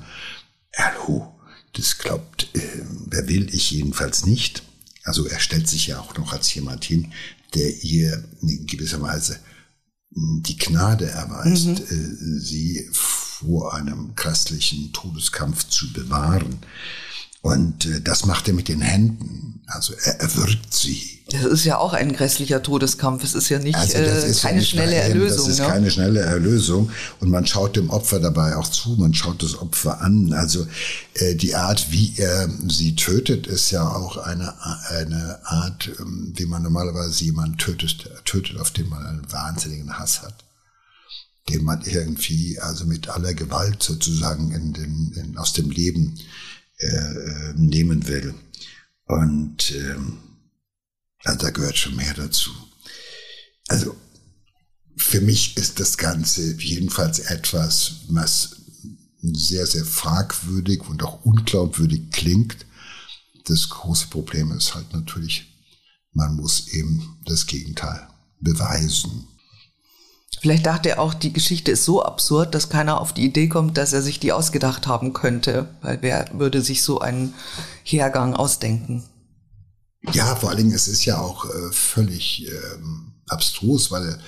Hallo, 0.76 1.34
das 1.72 1.98
glaubt, 1.98 2.48
äh, 2.54 2.82
wer 3.06 3.28
will 3.28 3.52
ich 3.54 3.70
jedenfalls 3.70 4.24
nicht. 4.26 4.62
Also 5.04 5.26
er 5.26 5.40
stellt 5.40 5.68
sich 5.68 5.88
ja 5.88 6.00
auch 6.00 6.16
noch 6.16 6.32
als 6.32 6.54
jemand 6.54 6.84
hin, 6.84 7.12
der 7.54 7.82
ihr 7.82 8.24
in 8.42 8.66
gewisser 8.66 9.02
Weise 9.02 9.40
die 10.10 10.56
Gnade 10.56 11.06
erweist, 11.06 11.66
mhm. 11.66 11.76
Äh, 11.76 12.40
sie 12.40 12.88
vor 12.92 13.74
einem 13.74 14.14
grässlichen 14.14 14.92
Todeskampf 14.92 15.68
zu 15.68 15.92
bewahren. 15.92 16.58
Und 17.42 17.87
äh, 17.87 18.00
das 18.00 18.26
macht 18.26 18.49
er 18.49 18.54
mit 18.54 18.68
den 18.68 18.80
Händen. 18.80 19.62
Also 19.66 19.94
er 20.04 20.20
erwürgt 20.20 20.75
sie. 20.75 21.20
Das 21.30 21.44
ist 21.44 21.64
ja 21.64 21.78
auch 21.78 21.92
ein 21.92 22.12
grässlicher 22.12 22.61
Todeskampf. 22.61 23.23
Es 23.23 23.35
ist 23.35 23.49
ja 23.50 23.61
nicht 23.61 23.76
also 23.76 23.99
äh, 23.99 24.32
keine 24.40 24.59
nicht 24.59 24.70
schnelle 24.70 24.97
Erlösung. 24.97 25.47
Das 25.47 25.49
ist 25.49 25.61
ne? 25.61 25.66
keine 25.66 25.90
schnelle 25.90 26.20
Erlösung. 26.20 26.90
Und 27.20 27.30
man 27.30 27.47
schaut 27.47 27.76
dem 27.76 27.88
Opfer 27.88 28.18
dabei 28.18 28.56
auch 28.56 28.68
zu. 28.68 28.97
Man 28.97 29.14
schaut 29.14 29.42
das 29.42 29.56
Opfer 29.56 30.00
an. 30.00 30.32
Also 30.32 30.66
äh, 31.14 31.37
die 31.37 31.54
Art, 31.54 31.92
wie 31.92 32.14
er 32.16 32.49
sie 32.68 32.97
tötet, 32.97 33.47
ist 33.47 33.70
ja 33.70 33.88
auch 33.88 34.16
eine, 34.16 34.54
eine 34.88 35.38
Art, 35.44 35.88
ähm, 36.00 36.32
wie 36.35 36.47
man 36.47 36.64
normalerweise 36.64 37.25
jemanden 37.25 37.59
tötet, 37.59 38.11
tötet, 38.25 38.59
auf 38.59 38.73
den 38.73 38.88
man 38.88 39.06
einen 39.06 39.32
wahnsinnigen 39.32 39.99
Hass 39.99 40.23
hat 40.23 40.35
den 41.49 41.64
man 41.64 41.82
irgendwie 41.82 42.61
also 42.61 42.85
mit 42.85 43.09
aller 43.09 43.35
Gewalt 43.35 43.82
sozusagen 43.82 44.52
in 44.52 44.73
den, 44.73 45.12
in, 45.16 45.37
aus 45.37 45.52
dem 45.52 45.70
Leben 45.70 46.16
äh, 46.80 47.52
nehmen 47.56 48.08
will. 48.08 48.34
Und 49.06 49.72
ähm, 49.72 50.18
also 51.25 51.38
da 51.38 51.50
gehört 51.50 51.76
schon 51.76 51.96
mehr 51.96 52.14
dazu. 52.14 52.50
Also 53.68 53.96
für 54.96 55.20
mich 55.20 55.56
ist 55.56 55.80
das 55.80 55.96
Ganze 55.96 56.54
jedenfalls 56.56 57.18
etwas, 57.20 58.02
was 58.08 58.56
sehr, 59.22 59.66
sehr 59.66 59.84
fragwürdig 59.84 60.88
und 60.88 61.02
auch 61.02 61.25
unglaubwürdig 61.25 62.10
klingt. 62.10 62.66
Das 63.44 63.68
große 63.68 64.08
Problem 64.08 64.52
ist 64.52 64.75
halt 64.75 64.92
natürlich, 64.92 65.46
man 66.12 66.37
muss 66.37 66.68
eben 66.68 67.18
das 67.26 67.46
Gegenteil 67.46 68.08
beweisen. 68.40 69.26
Vielleicht 70.40 70.64
dachte 70.64 70.88
er 70.88 71.00
auch, 71.00 71.12
die 71.12 71.35
Geschichte 71.35 71.70
ist 71.70 71.85
so 71.85 72.02
absurd, 72.02 72.54
dass 72.54 72.70
keiner 72.70 72.99
auf 72.99 73.12
die 73.12 73.26
Idee 73.26 73.49
kommt, 73.49 73.76
dass 73.76 73.92
er 73.92 74.00
sich 74.00 74.20
die 74.20 74.32
ausgedacht 74.32 74.87
haben 74.87 75.12
könnte. 75.12 75.68
Weil 75.82 75.99
wer 76.00 76.30
würde 76.32 76.62
sich 76.62 76.82
so 76.82 76.99
einen 76.99 77.35
Hergang 77.85 78.32
ausdenken? 78.32 79.04
Ja, 80.12 80.35
vor 80.35 80.49
allen 80.49 80.56
Dingen, 80.56 80.73
es 80.73 80.88
ist 80.88 81.04
ja 81.04 81.20
auch 81.20 81.44
äh, 81.44 81.73
völlig 81.73 82.49
ähm, 82.49 83.12
abstrus, 83.28 83.90
weil 83.90 84.18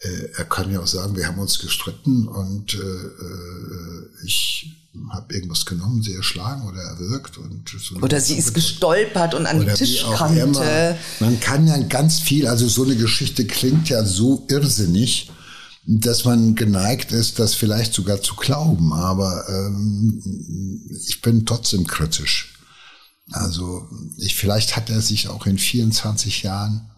äh, 0.00 0.28
er 0.36 0.44
kann 0.44 0.70
ja 0.70 0.78
auch 0.78 0.86
sagen, 0.86 1.16
wir 1.16 1.26
haben 1.26 1.38
uns 1.38 1.58
gestritten 1.58 2.28
und 2.28 2.74
äh, 2.74 2.78
äh 2.78 4.26
ich 4.26 4.76
habe 5.10 5.32
irgendwas 5.32 5.64
genommen, 5.64 6.02
sie 6.02 6.14
erschlagen 6.14 6.68
oder 6.68 6.82
erwürgt 6.82 7.38
und 7.38 7.66
so 7.66 7.96
oder 7.96 8.20
sie 8.20 8.34
ist 8.34 8.52
gestolpert 8.52 9.34
und 9.34 9.46
an 9.46 9.60
den 9.60 9.74
Tisch 9.74 10.04
kannte. 10.14 10.98
Man 11.18 11.40
kann 11.40 11.66
ja 11.66 11.78
ganz 11.78 12.20
viel, 12.20 12.46
also 12.46 12.68
so 12.68 12.84
eine 12.84 12.94
Geschichte 12.94 13.46
klingt 13.46 13.88
ja 13.88 14.04
so 14.04 14.46
irrsinnig 14.50 15.30
dass 15.84 16.24
man 16.24 16.54
geneigt 16.54 17.12
ist, 17.12 17.38
das 17.38 17.54
vielleicht 17.54 17.92
sogar 17.92 18.22
zu 18.22 18.36
glauben. 18.36 18.92
Aber 18.92 19.48
ähm, 19.48 20.80
ich 21.06 21.20
bin 21.22 21.44
trotzdem 21.44 21.86
kritisch. 21.86 22.54
Also 23.32 23.88
ich, 24.18 24.36
vielleicht 24.36 24.76
hat 24.76 24.90
er 24.90 25.00
sich 25.00 25.28
auch 25.28 25.46
in 25.46 25.58
24 25.58 26.42
Jahren 26.42 26.90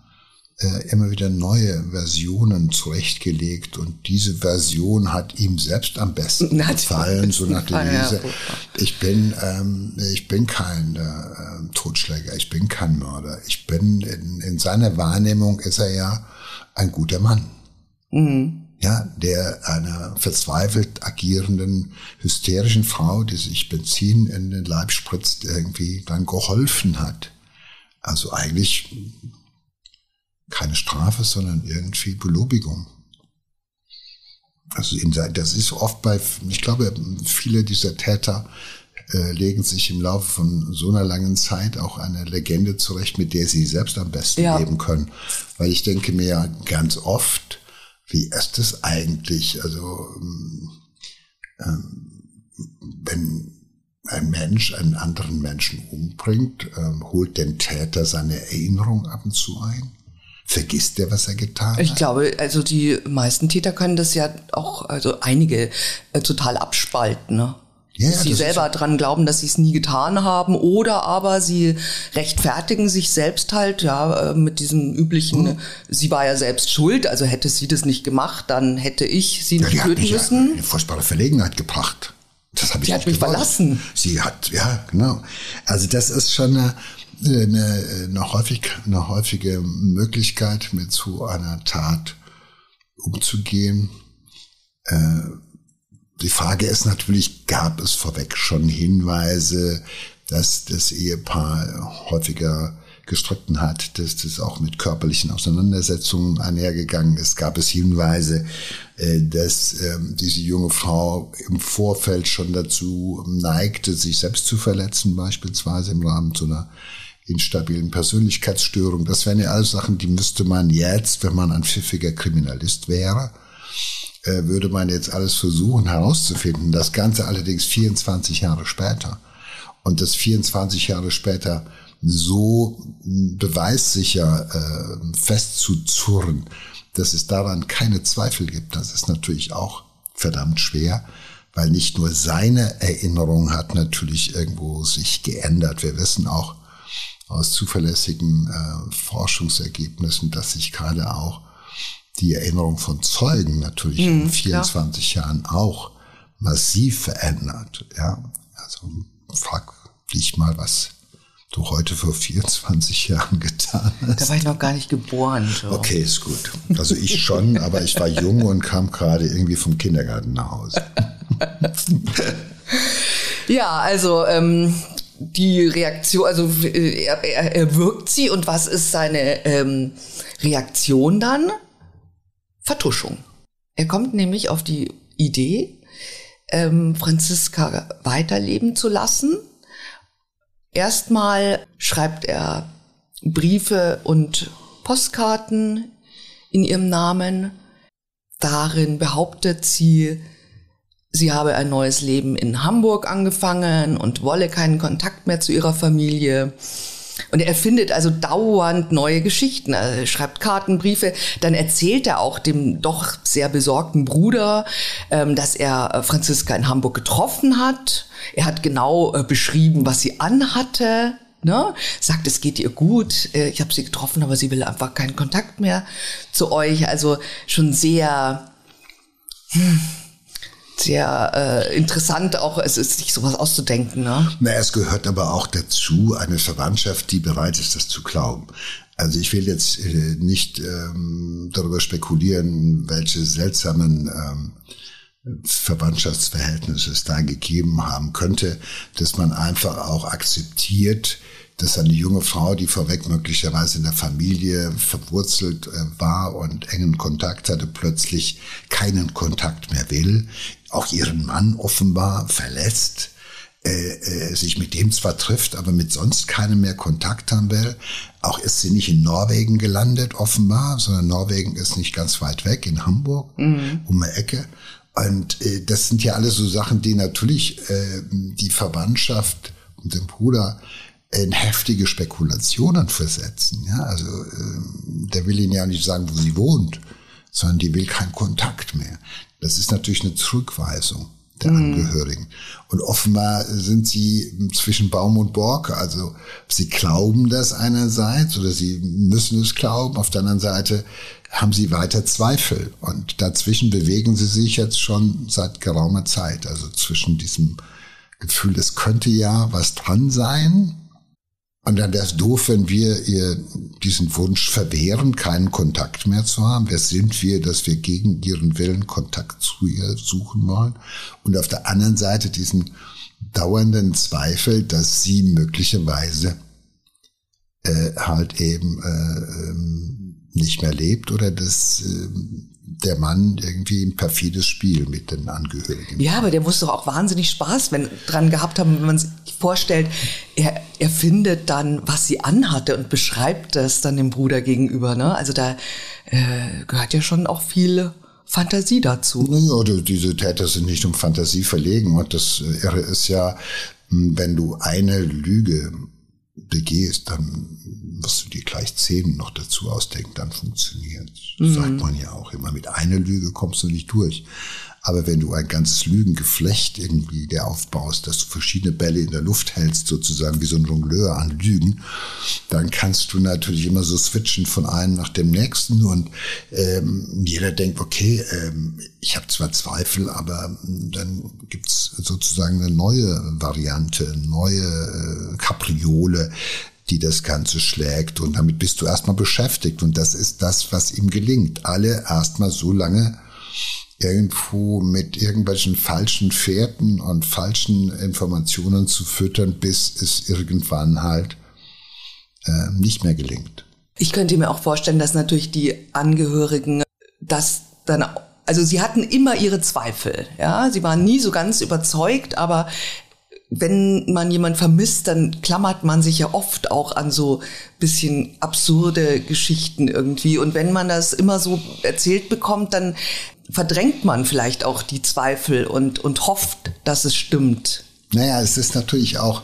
äh, 0.59 0.88
immer 0.88 1.11
wieder 1.11 1.31
neue 1.31 1.83
Versionen 1.91 2.71
zurechtgelegt 2.71 3.79
und 3.79 4.07
diese 4.07 4.37
Version 4.37 5.12
hat 5.12 5.38
ihm 5.38 5.59
selbst 5.59 5.99
am 5.99 6.14
besten 6.14 6.59
gefallen, 6.59 7.33
so 7.33 7.47
nach 7.47 7.64
der 7.67 7.85
Devise. 7.85 8.21
Ich 8.76 8.99
bin, 8.99 9.35
ähm, 9.43 9.97
ich 10.12 10.29
bin 10.29 10.47
kein 10.47 10.97
äh, 10.97 11.73
Totschläger, 11.75 12.37
ich 12.37 12.50
bin 12.50 12.69
kein 12.69 12.99
Mörder. 12.99 13.41
Ich 13.47 13.67
bin 13.67 14.00
in, 14.03 14.41
in 14.41 14.59
seiner 14.59 14.97
Wahrnehmung 14.97 15.61
ist 15.61 15.79
er 15.79 15.93
ja 15.93 16.26
ein 16.75 16.93
guter 16.93 17.21
Mann. 17.21 17.45
Mhm 18.11 18.63
ja, 18.85 19.09
der 19.17 19.67
einer 19.67 20.14
verzweifelt 20.19 21.03
agierenden, 21.03 21.95
hysterischen 22.19 22.85
Frau, 22.85 23.25
die 23.25 23.37
sich 23.37 23.71
Benzin 23.71 24.26
in 24.26 24.50
den 24.50 24.67
Leib 24.67 24.93
spritzt, 24.93 25.45
irgendwie 25.45 26.03
dann 26.07 26.26
geholfen 26.26 27.00
hat. 27.00 27.31
Also 28.03 28.33
eigentlich 28.33 28.95
keine 30.50 30.75
Strafe, 30.75 31.25
sondern 31.25 31.64
irgendwie 31.64 32.14
Belobigung. 32.14 32.87
Also 34.75 34.97
das 35.33 35.55
ist 35.55 35.73
oft 35.73 36.03
bei, 36.03 36.21
ich 36.49 36.61
glaube, 36.61 36.93
viele 37.25 37.64
dieser 37.64 37.97
Täter 37.97 38.47
äh, 39.14 39.33
legen 39.33 39.62
sich 39.62 39.91
im 39.91 40.03
Laufe 40.03 40.29
von 40.29 40.75
so 40.75 40.91
einer 40.91 41.05
langen 41.05 41.37
Zeit 41.37 41.79
auch 41.79 41.97
eine 41.97 42.25
Legende 42.25 42.76
zurecht, 42.76 43.17
mit 43.17 43.33
der 43.33 43.47
sie 43.47 43.64
selbst 43.64 43.97
am 43.97 44.11
besten 44.11 44.43
ja. 44.43 44.59
leben 44.59 44.76
können. 44.76 45.11
Weil 45.57 45.71
ich 45.71 45.85
denke 45.85 46.12
mir 46.12 46.55
ganz 46.67 46.99
oft, 46.99 47.61
wie 48.06 48.28
ist 48.28 48.58
es 48.58 48.84
eigentlich? 48.84 49.62
Also, 49.62 50.14
ähm, 50.20 50.70
ähm, 51.61 52.11
wenn 53.02 53.50
ein 54.06 54.30
Mensch 54.30 54.75
einen 54.75 54.94
anderen 54.94 55.40
Menschen 55.40 55.82
umbringt, 55.90 56.70
ähm, 56.76 57.02
holt 57.12 57.38
den 57.38 57.58
Täter 57.58 58.04
seine 58.04 58.37
Erinnerung 58.37 59.06
ab 59.06 59.25
und 59.25 59.32
zu 59.32 59.61
ein? 59.62 59.92
Vergisst 60.46 60.99
er, 60.99 61.11
was 61.11 61.26
er 61.26 61.37
getan 61.37 61.73
hat? 61.73 61.80
Ich 61.80 61.94
glaube, 61.94 62.34
also 62.38 62.62
die 62.62 62.99
meisten 63.08 63.49
Täter 63.49 63.73
können 63.73 63.96
das 63.96 64.12
ja 64.12 64.34
auch, 64.52 64.88
also 64.90 65.20
einige 65.20 65.70
äh, 66.12 66.20
total 66.20 66.58
abspalten. 66.58 67.37
Ne? 67.37 67.54
Ja, 67.96 68.10
ja, 68.10 68.18
sie 68.18 68.34
selber 68.34 68.68
dran 68.70 68.98
glauben, 68.98 69.24
dass 69.24 69.40
sie 69.40 69.46
es 69.46 69.56
nie 69.56 69.70
getan 69.70 70.24
haben, 70.24 70.56
oder 70.56 71.04
aber 71.04 71.40
sie 71.40 71.76
rechtfertigen 72.14 72.88
sich 72.88 73.10
selbst 73.10 73.52
halt, 73.52 73.82
ja, 73.82 74.30
äh, 74.30 74.34
mit 74.34 74.58
diesem 74.58 74.94
üblichen, 74.94 75.46
hm. 75.46 75.58
sie 75.88 76.10
war 76.10 76.26
ja 76.26 76.36
selbst 76.36 76.72
schuld, 76.72 77.06
also 77.06 77.24
hätte 77.24 77.48
sie 77.48 77.68
das 77.68 77.84
nicht 77.84 78.02
gemacht, 78.02 78.46
dann 78.48 78.76
hätte 78.76 79.04
ich 79.04 79.44
sie 79.44 79.60
nicht 79.60 79.74
ja, 79.74 79.84
töten 79.84 80.10
müssen. 80.10 80.52
eine 80.54 80.62
furchtbare 80.64 81.02
Verlegenheit 81.02 81.56
gebracht. 81.56 82.14
Das 82.52 82.74
habe 82.74 82.82
ich 82.82 82.88
sie 82.88 82.94
hat 82.94 83.06
mich 83.06 83.16
gewollt. 83.16 83.32
verlassen. 83.32 83.80
Sie 83.94 84.20
hat, 84.20 84.50
ja, 84.50 84.84
genau. 84.90 85.22
Also 85.66 85.86
das 85.86 86.10
ist 86.10 86.32
schon 86.32 86.56
eine, 86.56 86.74
eine, 87.24 88.06
eine, 88.08 88.32
häufig, 88.32 88.62
eine 88.86 89.08
häufige 89.08 89.60
Möglichkeit, 89.60 90.70
mit 90.72 90.92
so 90.92 91.26
einer 91.26 91.62
Tat 91.64 92.16
umzugehen. 92.96 93.90
Äh, 94.84 95.20
die 96.21 96.28
Frage 96.28 96.66
ist 96.66 96.87
natürlich, 96.87 97.47
gab 97.47 97.80
es 97.80 97.92
vorweg 97.92 98.37
schon 98.37 98.68
Hinweise, 98.68 99.83
dass 100.28 100.64
das 100.64 100.92
Ehepaar 100.92 102.09
häufiger 102.11 102.76
gestritten 103.06 103.61
hat, 103.61 103.99
dass 103.99 104.16
das 104.16 104.40
auch 104.40 104.61
mit 104.61 104.78
körperlichen 104.78 105.30
Auseinandersetzungen 105.30 106.40
einhergegangen 106.40 107.18
ist. 107.18 107.37
Gab 107.37 107.59
es 107.59 107.68
Hinweise, 107.68 108.47
äh, 108.97 109.21
dass 109.21 109.78
ähm, 109.80 110.16
diese 110.18 110.40
junge 110.40 110.71
Frau 110.71 111.30
im 111.49 111.61
Vorfeld 111.61 112.26
schon 112.26 112.52
dazu 112.52 113.23
neigte, 113.26 113.92
sich 113.92 114.18
selbst 114.18 114.47
zu 114.47 114.56
verletzen, 114.56 115.16
beispielsweise 115.16 115.92
im 115.92 116.06
Rahmen 116.06 116.35
so 116.35 116.47
einer 116.47 116.71
instabilen 117.26 117.90
Persönlichkeitsstörung. 117.90 119.04
Das 119.04 119.26
wären 119.26 119.38
ja 119.38 119.50
alles 119.50 119.73
Sachen, 119.73 119.99
die 119.99 120.06
müsste 120.06 120.44
man 120.44 120.71
jetzt, 120.71 121.23
wenn 121.25 121.35
man 121.35 121.52
ein 121.52 121.64
pfiffiger 121.64 122.12
Kriminalist 122.12 122.88
wäre, 122.88 123.30
äh, 124.25 124.45
würde 124.45 124.69
man 124.69 124.88
jetzt 124.88 125.12
alles 125.12 125.35
versuchen 125.35 125.87
herauszufinden. 125.87 126.73
Das 126.73 126.93
Ganze 126.93 127.26
allerdings 127.26 127.64
24 127.64 128.40
Jahre 128.40 128.66
später. 128.66 129.21
Und 129.83 130.00
das 130.00 130.14
24 130.14 130.88
Jahre 130.88 131.11
später 131.11 131.66
so 132.02 132.78
beweissicher 133.02 134.49
äh, 134.54 135.16
festzuzurren, 135.16 136.47
dass 136.95 137.14
es 137.14 137.26
daran 137.26 137.66
keine 137.66 138.02
Zweifel 138.02 138.47
gibt, 138.47 138.76
das 138.76 138.93
ist 138.93 139.09
natürlich 139.09 139.52
auch 139.52 139.85
verdammt 140.14 140.61
schwer, 140.61 141.04
weil 141.54 141.71
nicht 141.71 141.99
nur 141.99 142.11
seine 142.11 142.81
Erinnerung 142.81 143.52
hat 143.52 143.75
natürlich 143.75 144.35
irgendwo 144.35 144.85
sich 144.85 145.23
geändert. 145.23 145.83
Wir 145.83 145.97
wissen 145.99 146.26
auch 146.26 146.57
aus 147.28 147.50
zuverlässigen 147.50 148.49
äh, 148.49 148.95
Forschungsergebnissen, 148.95 150.31
dass 150.31 150.52
sich 150.52 150.73
gerade 150.73 151.14
auch 151.14 151.40
die 152.18 152.35
Erinnerung 152.35 152.78
von 152.78 153.02
Zeugen 153.02 153.59
natürlich 153.59 154.06
mhm, 154.06 154.23
in 154.23 154.30
24 154.30 155.12
klar. 155.12 155.26
Jahren 155.26 155.47
auch 155.47 155.92
massiv 156.38 157.00
verändert. 157.00 157.87
Ja, 157.97 158.23
also 158.56 158.88
frag 159.33 159.73
dich 160.12 160.37
mal, 160.37 160.56
was 160.56 160.90
du 161.54 161.64
heute 161.71 161.94
vor 161.94 162.12
24 162.12 163.09
Jahren 163.09 163.40
getan 163.40 163.92
hast. 164.06 164.21
Da 164.21 164.28
war 164.28 164.37
ich 164.37 164.42
noch 164.42 164.59
gar 164.59 164.73
nicht 164.73 164.88
geboren. 164.88 165.49
Joe. 165.61 165.73
Okay, 165.73 166.02
ist 166.02 166.21
gut. 166.21 166.52
Also 166.78 166.94
ich 166.94 167.23
schon, 167.23 167.59
aber 167.59 167.83
ich 167.83 167.99
war 167.99 168.09
jung 168.09 168.42
und 168.42 168.61
kam 168.61 168.90
gerade 168.90 169.26
irgendwie 169.26 169.56
vom 169.56 169.78
Kindergarten 169.78 170.33
nach 170.33 170.50
Hause. 170.50 170.83
ja, 173.49 173.71
also 173.78 174.26
ähm, 174.26 174.75
die 175.18 175.66
Reaktion, 175.66 176.26
also 176.26 176.49
äh, 176.64 177.04
er, 177.04 177.23
er, 177.25 177.56
er 177.56 177.75
wirkt 177.76 178.09
sie 178.09 178.30
und 178.30 178.47
was 178.47 178.66
ist 178.66 178.90
seine 178.90 179.44
ähm, 179.47 179.92
Reaktion 180.42 181.21
dann? 181.21 181.52
Vertuschung. 182.64 183.18
Er 183.76 183.87
kommt 183.87 184.14
nämlich 184.14 184.49
auf 184.49 184.62
die 184.62 184.92
Idee, 185.16 185.78
ähm, 186.50 186.97
Franziska 186.97 187.88
weiterleben 188.02 188.75
zu 188.75 188.88
lassen. 188.88 189.37
Erstmal 190.73 191.66
schreibt 191.78 192.25
er 192.25 192.68
Briefe 193.23 194.00
und 194.04 194.50
Postkarten 194.83 195.92
in 196.50 196.64
ihrem 196.64 196.88
Namen. 196.88 197.52
Darin 198.40 198.99
behauptet 198.99 199.64
sie, 199.64 200.23
sie 201.11 201.33
habe 201.33 201.54
ein 201.54 201.68
neues 201.68 202.00
Leben 202.00 202.35
in 202.37 202.64
Hamburg 202.64 203.11
angefangen 203.11 203.97
und 203.97 204.23
wolle 204.23 204.49
keinen 204.49 204.78
Kontakt 204.78 205.26
mehr 205.26 205.40
zu 205.40 205.52
ihrer 205.52 205.75
Familie. 205.75 206.52
Und 207.30 207.40
er 207.40 207.54
findet 207.54 207.92
also 207.92 208.11
dauernd 208.11 208.92
neue 208.92 209.21
Geschichten. 209.21 209.73
Er 209.73 210.06
schreibt 210.06 210.40
Kartenbriefe. 210.40 211.12
Dann 211.40 211.54
erzählt 211.54 212.06
er 212.06 212.21
auch 212.21 212.38
dem 212.38 212.83
doch 212.83 213.14
sehr 213.23 213.49
besorgten 213.49 214.04
Bruder, 214.04 214.64
ähm, 215.11 215.35
dass 215.35 215.54
er 215.54 215.94
äh, 215.94 216.02
Franziska 216.02 216.54
in 216.56 216.68
Hamburg 216.68 216.94
getroffen 216.94 217.59
hat. 217.59 218.06
Er 218.35 218.47
hat 218.47 218.62
genau 218.62 219.14
äh, 219.14 219.23
beschrieben, 219.23 219.87
was 219.87 220.00
sie 220.00 220.21
anhatte. 220.21 221.14
Ne? 221.42 221.75
Sagt, 222.00 222.26
es 222.26 222.40
geht 222.40 222.59
ihr 222.59 222.71
gut. 222.71 223.28
Äh, 223.35 223.49
ich 223.49 223.61
habe 223.61 223.73
sie 223.73 223.85
getroffen, 223.85 224.23
aber 224.23 224.37
sie 224.37 224.50
will 224.50 224.62
einfach 224.64 224.94
keinen 224.94 225.14
Kontakt 225.14 225.61
mehr 225.61 225.87
zu 226.33 226.50
euch. 226.50 226.88
Also 226.88 227.18
schon 227.47 227.73
sehr. 227.73 228.50
Hm 229.50 229.80
sehr 230.76 231.33
äh, 231.35 231.76
interessant, 231.76 232.37
auch 232.37 232.59
es 232.59 232.76
ist 232.76 232.99
sich 232.99 233.12
sowas 233.12 233.35
auszudenken. 233.35 234.02
Ne? 234.04 234.31
Na, 234.40 234.52
es 234.52 234.73
gehört 234.73 235.07
aber 235.07 235.33
auch 235.33 235.47
dazu 235.47 236.16
eine 236.19 236.38
Verwandtschaft, 236.38 237.11
die 237.12 237.21
bereit 237.21 237.59
ist, 237.59 237.76
das 237.76 237.88
zu 237.88 238.02
glauben. 238.02 238.49
Also 238.97 239.19
ich 239.19 239.33
will 239.33 239.47
jetzt 239.47 239.78
äh, 239.81 240.16
nicht 240.19 240.61
ähm, 240.61 241.50
darüber 241.52 241.81
spekulieren, 241.81 242.88
welche 242.88 243.25
seltsamen 243.25 244.09
ähm, 244.09 244.52
Verwandtschaftsverhältnisse 245.45 246.90
es 246.90 247.04
da 247.04 247.21
gegeben 247.23 247.87
haben 247.87 248.12
könnte, 248.12 248.59
dass 248.99 249.16
man 249.16 249.33
einfach 249.33 249.88
auch 249.88 250.04
akzeptiert, 250.04 251.19
dass 251.56 251.78
eine 251.78 251.92
junge 251.92 252.20
Frau, 252.20 252.54
die 252.54 252.66
vorweg 252.66 253.08
möglicherweise 253.08 253.78
in 253.78 253.84
der 253.84 253.92
Familie 253.92 254.73
verwurzelt 254.73 255.68
äh, 255.68 256.00
war 256.00 256.34
und 256.34 256.73
engen 256.73 256.99
Kontakt 256.99 257.49
hatte, 257.49 257.66
plötzlich 257.66 258.40
keinen 258.70 259.14
Kontakt 259.14 259.70
mehr 259.73 259.88
will, 259.90 260.28
auch 260.70 260.92
ihren 260.92 261.26
Mann 261.26 261.54
offenbar 261.56 262.28
verlässt, 262.28 263.11
äh, 263.64 263.70
äh, 263.70 264.34
sich 264.34 264.58
mit 264.58 264.75
dem 264.75 264.92
zwar 264.92 265.16
trifft, 265.16 265.56
aber 265.56 265.73
mit 265.73 265.92
sonst 265.92 266.28
keinem 266.28 266.61
mehr 266.61 266.75
Kontakt 266.75 267.32
haben 267.32 267.50
will. 267.50 267.76
Auch 268.20 268.38
ist 268.38 268.61
sie 268.61 268.70
nicht 268.70 268.88
in 268.90 269.02
Norwegen 269.02 269.56
gelandet, 269.56 270.16
offenbar, 270.16 270.78
sondern 270.80 271.06
Norwegen 271.06 271.56
ist 271.56 271.76
nicht 271.76 271.94
ganz 271.94 272.20
weit 272.20 272.44
weg, 272.44 272.66
in 272.66 272.84
Hamburg, 272.84 273.38
mhm. 273.38 273.80
um 273.87 274.02
eine 274.02 274.12
Ecke. 274.14 274.44
Und 274.94 275.40
äh, 275.40 275.64
das 275.64 275.88
sind 275.88 276.04
ja 276.04 276.14
alles 276.14 276.34
so 276.34 276.46
Sachen, 276.46 276.82
die 276.82 276.94
natürlich 276.94 277.58
äh, 277.70 278.02
die 278.11 278.50
Verwandtschaft 278.50 279.52
und 279.76 279.94
den 279.94 280.06
Bruder 280.06 280.61
in 281.14 281.33
heftige 281.33 281.87
Spekulationen 281.87 282.88
versetzen. 282.88 283.64
Ja, 283.68 283.83
also 283.85 284.06
äh, 284.06 284.61
der 284.87 285.26
will 285.26 285.38
ihnen 285.38 285.52
ja 285.52 285.66
nicht 285.66 285.85
sagen, 285.85 286.09
wo 286.11 286.14
sie 286.14 286.37
wohnt, 286.37 286.80
sondern 287.30 287.59
die 287.59 287.75
will 287.75 287.87
keinen 287.87 288.12
Kontakt 288.12 288.75
mehr. 288.75 288.99
Das 289.40 289.59
ist 289.59 289.71
natürlich 289.71 290.02
eine 290.02 290.14
Zurückweisung 290.14 291.06
der 291.42 291.50
mhm. 291.50 291.75
Angehörigen. 291.75 292.26
Und 292.68 292.80
offenbar 292.80 293.44
sind 293.44 293.87
sie 293.87 294.50
zwischen 294.54 294.90
Baum 294.90 295.18
und 295.18 295.33
Borke. 295.33 295.76
Also 295.76 296.14
sie 296.49 296.68
glauben 296.68 297.28
das 297.28 297.52
einerseits 297.52 298.38
oder 298.38 298.50
sie 298.50 298.78
müssen 298.78 299.40
es 299.42 299.54
glauben. 299.54 299.97
Auf 299.97 300.11
der 300.11 300.21
anderen 300.21 300.40
Seite 300.40 300.85
haben 301.30 301.52
sie 301.52 301.71
weiter 301.71 302.04
Zweifel. 302.04 302.73
Und 302.80 303.21
dazwischen 303.21 303.71
bewegen 303.71 304.16
sie 304.16 304.26
sich 304.26 304.56
jetzt 304.56 304.80
schon 304.80 305.26
seit 305.28 305.61
geraumer 305.61 306.04
Zeit. 306.04 306.47
Also 306.47 306.68
zwischen 306.68 307.18
diesem 307.18 307.56
Gefühl, 308.21 308.59
es 308.59 308.75
könnte 308.75 309.11
ja 309.11 309.53
was 309.53 309.74
dran 309.74 310.11
sein, 310.11 310.74
und 311.64 311.77
dann 311.77 311.94
wäre 311.94 312.05
es 312.05 312.16
doof, 312.16 312.50
wenn 312.50 312.68
wir 312.68 313.09
ihr 313.09 313.42
diesen 313.83 314.14
Wunsch 314.16 314.50
verwehren, 314.50 315.16
keinen 315.16 315.50
Kontakt 315.50 316.07
mehr 316.07 316.24
zu 316.24 316.46
haben. 316.46 316.66
Wer 316.68 316.79
sind 316.79 317.22
wir, 317.22 317.40
dass 317.40 317.66
wir 317.66 317.77
gegen 317.77 318.22
ihren 318.22 318.59
Willen 318.59 318.87
Kontakt 318.87 319.42
zu 319.42 319.66
ihr 319.66 319.96
suchen 319.96 320.46
wollen? 320.46 320.74
Und 321.22 321.38
auf 321.38 321.48
der 321.48 321.66
anderen 321.66 321.96
Seite 321.96 322.29
diesen 322.29 322.70
dauernden 323.33 323.94
Zweifel, 323.94 324.62
dass 324.62 325.03
sie 325.03 325.22
möglicherweise 325.22 326.37
äh, 327.62 327.92
halt 327.96 328.40
eben 328.42 328.83
äh, 328.83 329.48
ähm, 329.48 330.16
nicht 330.35 330.61
mehr 330.61 330.74
lebt 330.74 331.12
oder 331.12 331.31
dass 331.31 331.81
äh, 331.81 332.09
der 332.66 332.96
Mann 332.96 333.37
irgendwie 333.40 333.85
ein 333.85 333.94
perfides 333.94 334.46
Spiel 334.46 334.87
mit 334.88 335.11
den 335.11 335.29
Angehörigen. 335.29 336.00
Ja, 336.00 336.18
aber 336.18 336.31
der 336.31 336.40
muss 336.40 336.61
doch 336.61 336.70
auch 336.70 336.87
wahnsinnig 336.87 337.29
Spaß 337.31 337.72
wenn, 337.72 337.90
dran 338.07 338.31
gehabt 338.31 338.59
haben, 338.59 338.77
wenn 338.77 338.87
man 338.87 338.98
sich 338.98 339.11
vorstellt, 339.38 339.88
er, 340.35 340.62
er 340.79 340.88
findet 340.88 341.50
dann, 341.50 341.83
was 341.85 342.07
sie 342.07 342.20
anhatte 342.20 342.77
und 342.77 342.88
beschreibt 342.88 343.57
das 343.57 343.83
dann 343.83 343.98
dem 343.98 344.09
Bruder 344.11 344.40
gegenüber. 344.40 344.94
Ne? 344.94 345.14
Also 345.14 345.35
da 345.35 345.57
äh, 346.07 346.64
gehört 346.66 346.94
ja 346.94 347.03
schon 347.03 347.27
auch 347.27 347.42
viel 347.42 347.92
Fantasie 348.24 348.81
dazu. 348.81 349.27
Naja, 349.29 349.81
diese 349.83 350.16
Täter 350.16 350.48
sind 350.48 350.66
nicht 350.66 350.87
um 350.87 350.94
Fantasie 350.94 351.44
verlegen. 351.44 351.96
Und 351.98 352.14
das 352.14 352.42
Irre 352.62 352.81
ist 352.81 353.09
ja, 353.09 353.37
wenn 353.90 354.37
du 354.37 354.57
eine 354.61 355.00
Lüge 355.00 355.70
begehst, 356.37 357.09
dann 357.11 357.59
wirst 358.01 358.25
du 358.25 358.31
dir 358.31 358.42
gleich 358.42 358.75
zehn 358.77 359.16
noch 359.16 359.31
dazu 359.31 359.70
ausdenken, 359.70 360.12
dann 360.14 360.33
funktioniert. 360.33 361.11
Mhm. 361.38 361.55
Sagt 361.55 361.81
man 361.81 361.97
ja 361.97 362.12
auch 362.12 362.33
immer. 362.33 362.53
Mit 362.53 362.68
einer 362.68 362.99
Lüge 362.99 363.33
kommst 363.33 363.62
du 363.62 363.68
nicht 363.68 363.92
durch. 363.92 364.25
Aber 364.87 365.07
wenn 365.07 365.20
du 365.20 365.33
ein 365.33 365.49
ganzes 365.49 365.87
Lügengeflecht 365.87 366.79
irgendwie 366.79 367.27
der 367.27 367.47
aufbaust, 367.47 368.07
dass 368.07 368.18
du 368.18 368.27
verschiedene 368.27 368.70
Bälle 368.70 369.01
in 369.01 369.11
der 369.11 369.23
Luft 369.23 369.57
hältst, 369.57 369.87
sozusagen 369.87 370.42
wie 370.42 370.47
so 370.47 370.57
ein 370.57 370.66
Jongleur 370.66 371.16
an 371.16 371.38
Lügen, 371.38 371.81
dann 372.51 372.70
kannst 372.70 373.11
du 373.14 373.18
natürlich 373.18 373.64
immer 373.64 373.83
so 373.83 373.97
switchen 373.97 374.44
von 374.44 374.66
einem 374.66 374.94
nach 374.94 375.09
dem 375.09 375.31
nächsten 375.31 375.83
und 375.85 376.11
ähm, 376.53 377.09
jeder 377.25 377.51
denkt, 377.51 377.81
okay, 377.81 378.23
ähm, 378.31 378.79
ich 379.01 379.16
habe 379.16 379.27
zwar 379.29 379.53
Zweifel, 379.53 380.11
aber 380.11 380.55
dann 380.62 381.31
gibt's 381.49 381.92
sozusagen 381.97 382.62
eine 382.62 382.75
neue 382.75 383.23
Variante, 383.40 384.14
neue 384.18 384.61
äh, 384.61 385.37
Kapriole, 385.38 386.31
die 386.90 386.99
das 386.99 387.23
Ganze 387.23 387.59
schlägt. 387.59 388.20
Und 388.20 388.37
damit 388.37 388.59
bist 388.59 388.83
du 388.83 388.87
erstmal 388.87 389.16
beschäftigt. 389.16 389.83
Und 389.83 389.97
das 389.97 390.14
ist 390.14 390.42
das, 390.42 390.73
was 390.73 390.92
ihm 390.92 391.09
gelingt. 391.09 391.64
Alle 391.64 392.05
erstmal 392.07 392.51
so 392.51 392.73
lange 392.73 393.18
irgendwo 393.98 394.80
mit 394.80 395.16
irgendwelchen 395.16 395.76
falschen 395.76 396.33
Fährten 396.33 397.00
und 397.00 397.24
falschen 397.24 397.90
Informationen 398.00 398.87
zu 398.87 399.04
füttern, 399.04 399.59
bis 399.61 400.00
es 400.02 400.28
irgendwann 400.28 401.02
halt 401.02 401.37
äh, 402.44 402.70
nicht 402.72 403.04
mehr 403.04 403.14
gelingt. 403.14 403.64
Ich 403.98 404.12
könnte 404.12 404.37
mir 404.37 404.50
auch 404.50 404.59
vorstellen, 404.59 404.98
dass 404.98 405.14
natürlich 405.14 405.50
die 405.50 405.88
Angehörigen 405.92 406.83
das 407.20 407.62
dann 407.87 408.04
also 408.46 408.62
sie 408.62 408.83
hatten 408.83 409.02
immer 409.02 409.37
ihre 409.37 409.62
Zweifel, 409.62 410.26
ja, 410.38 410.68
sie 410.70 410.83
waren 410.83 411.02
nie 411.02 411.18
so 411.18 411.30
ganz 411.30 411.62
überzeugt, 411.62 412.37
aber 412.37 412.68
wenn 413.50 414.04
man 414.12 414.30
jemand 414.30 414.57
vermisst, 414.57 415.07
dann 415.07 415.40
klammert 415.42 415.85
man 415.85 416.02
sich 416.02 416.18
ja 416.18 416.35
oft 416.35 416.70
auch 416.70 416.96
an 416.96 417.11
so 417.11 417.40
bisschen 417.78 418.37
absurde 418.40 419.20
Geschichten 419.20 419.87
irgendwie. 419.87 420.38
Und 420.38 420.54
wenn 420.54 420.72
man 420.72 420.88
das 420.88 421.12
immer 421.12 421.38
so 421.38 421.61
erzählt 421.83 422.28
bekommt, 422.28 422.74
dann 422.74 422.96
verdrängt 423.50 424.04
man 424.04 424.24
vielleicht 424.24 424.64
auch 424.64 424.83
die 424.83 425.02
Zweifel 425.02 425.66
und, 425.66 425.98
und 425.98 426.26
hofft, 426.26 426.72
dass 426.85 427.04
es 427.04 427.14
stimmt. 427.14 427.85
Naja, 428.12 428.40
es 428.40 428.57
ist 428.57 428.74
natürlich 428.74 429.18
auch, 429.18 429.42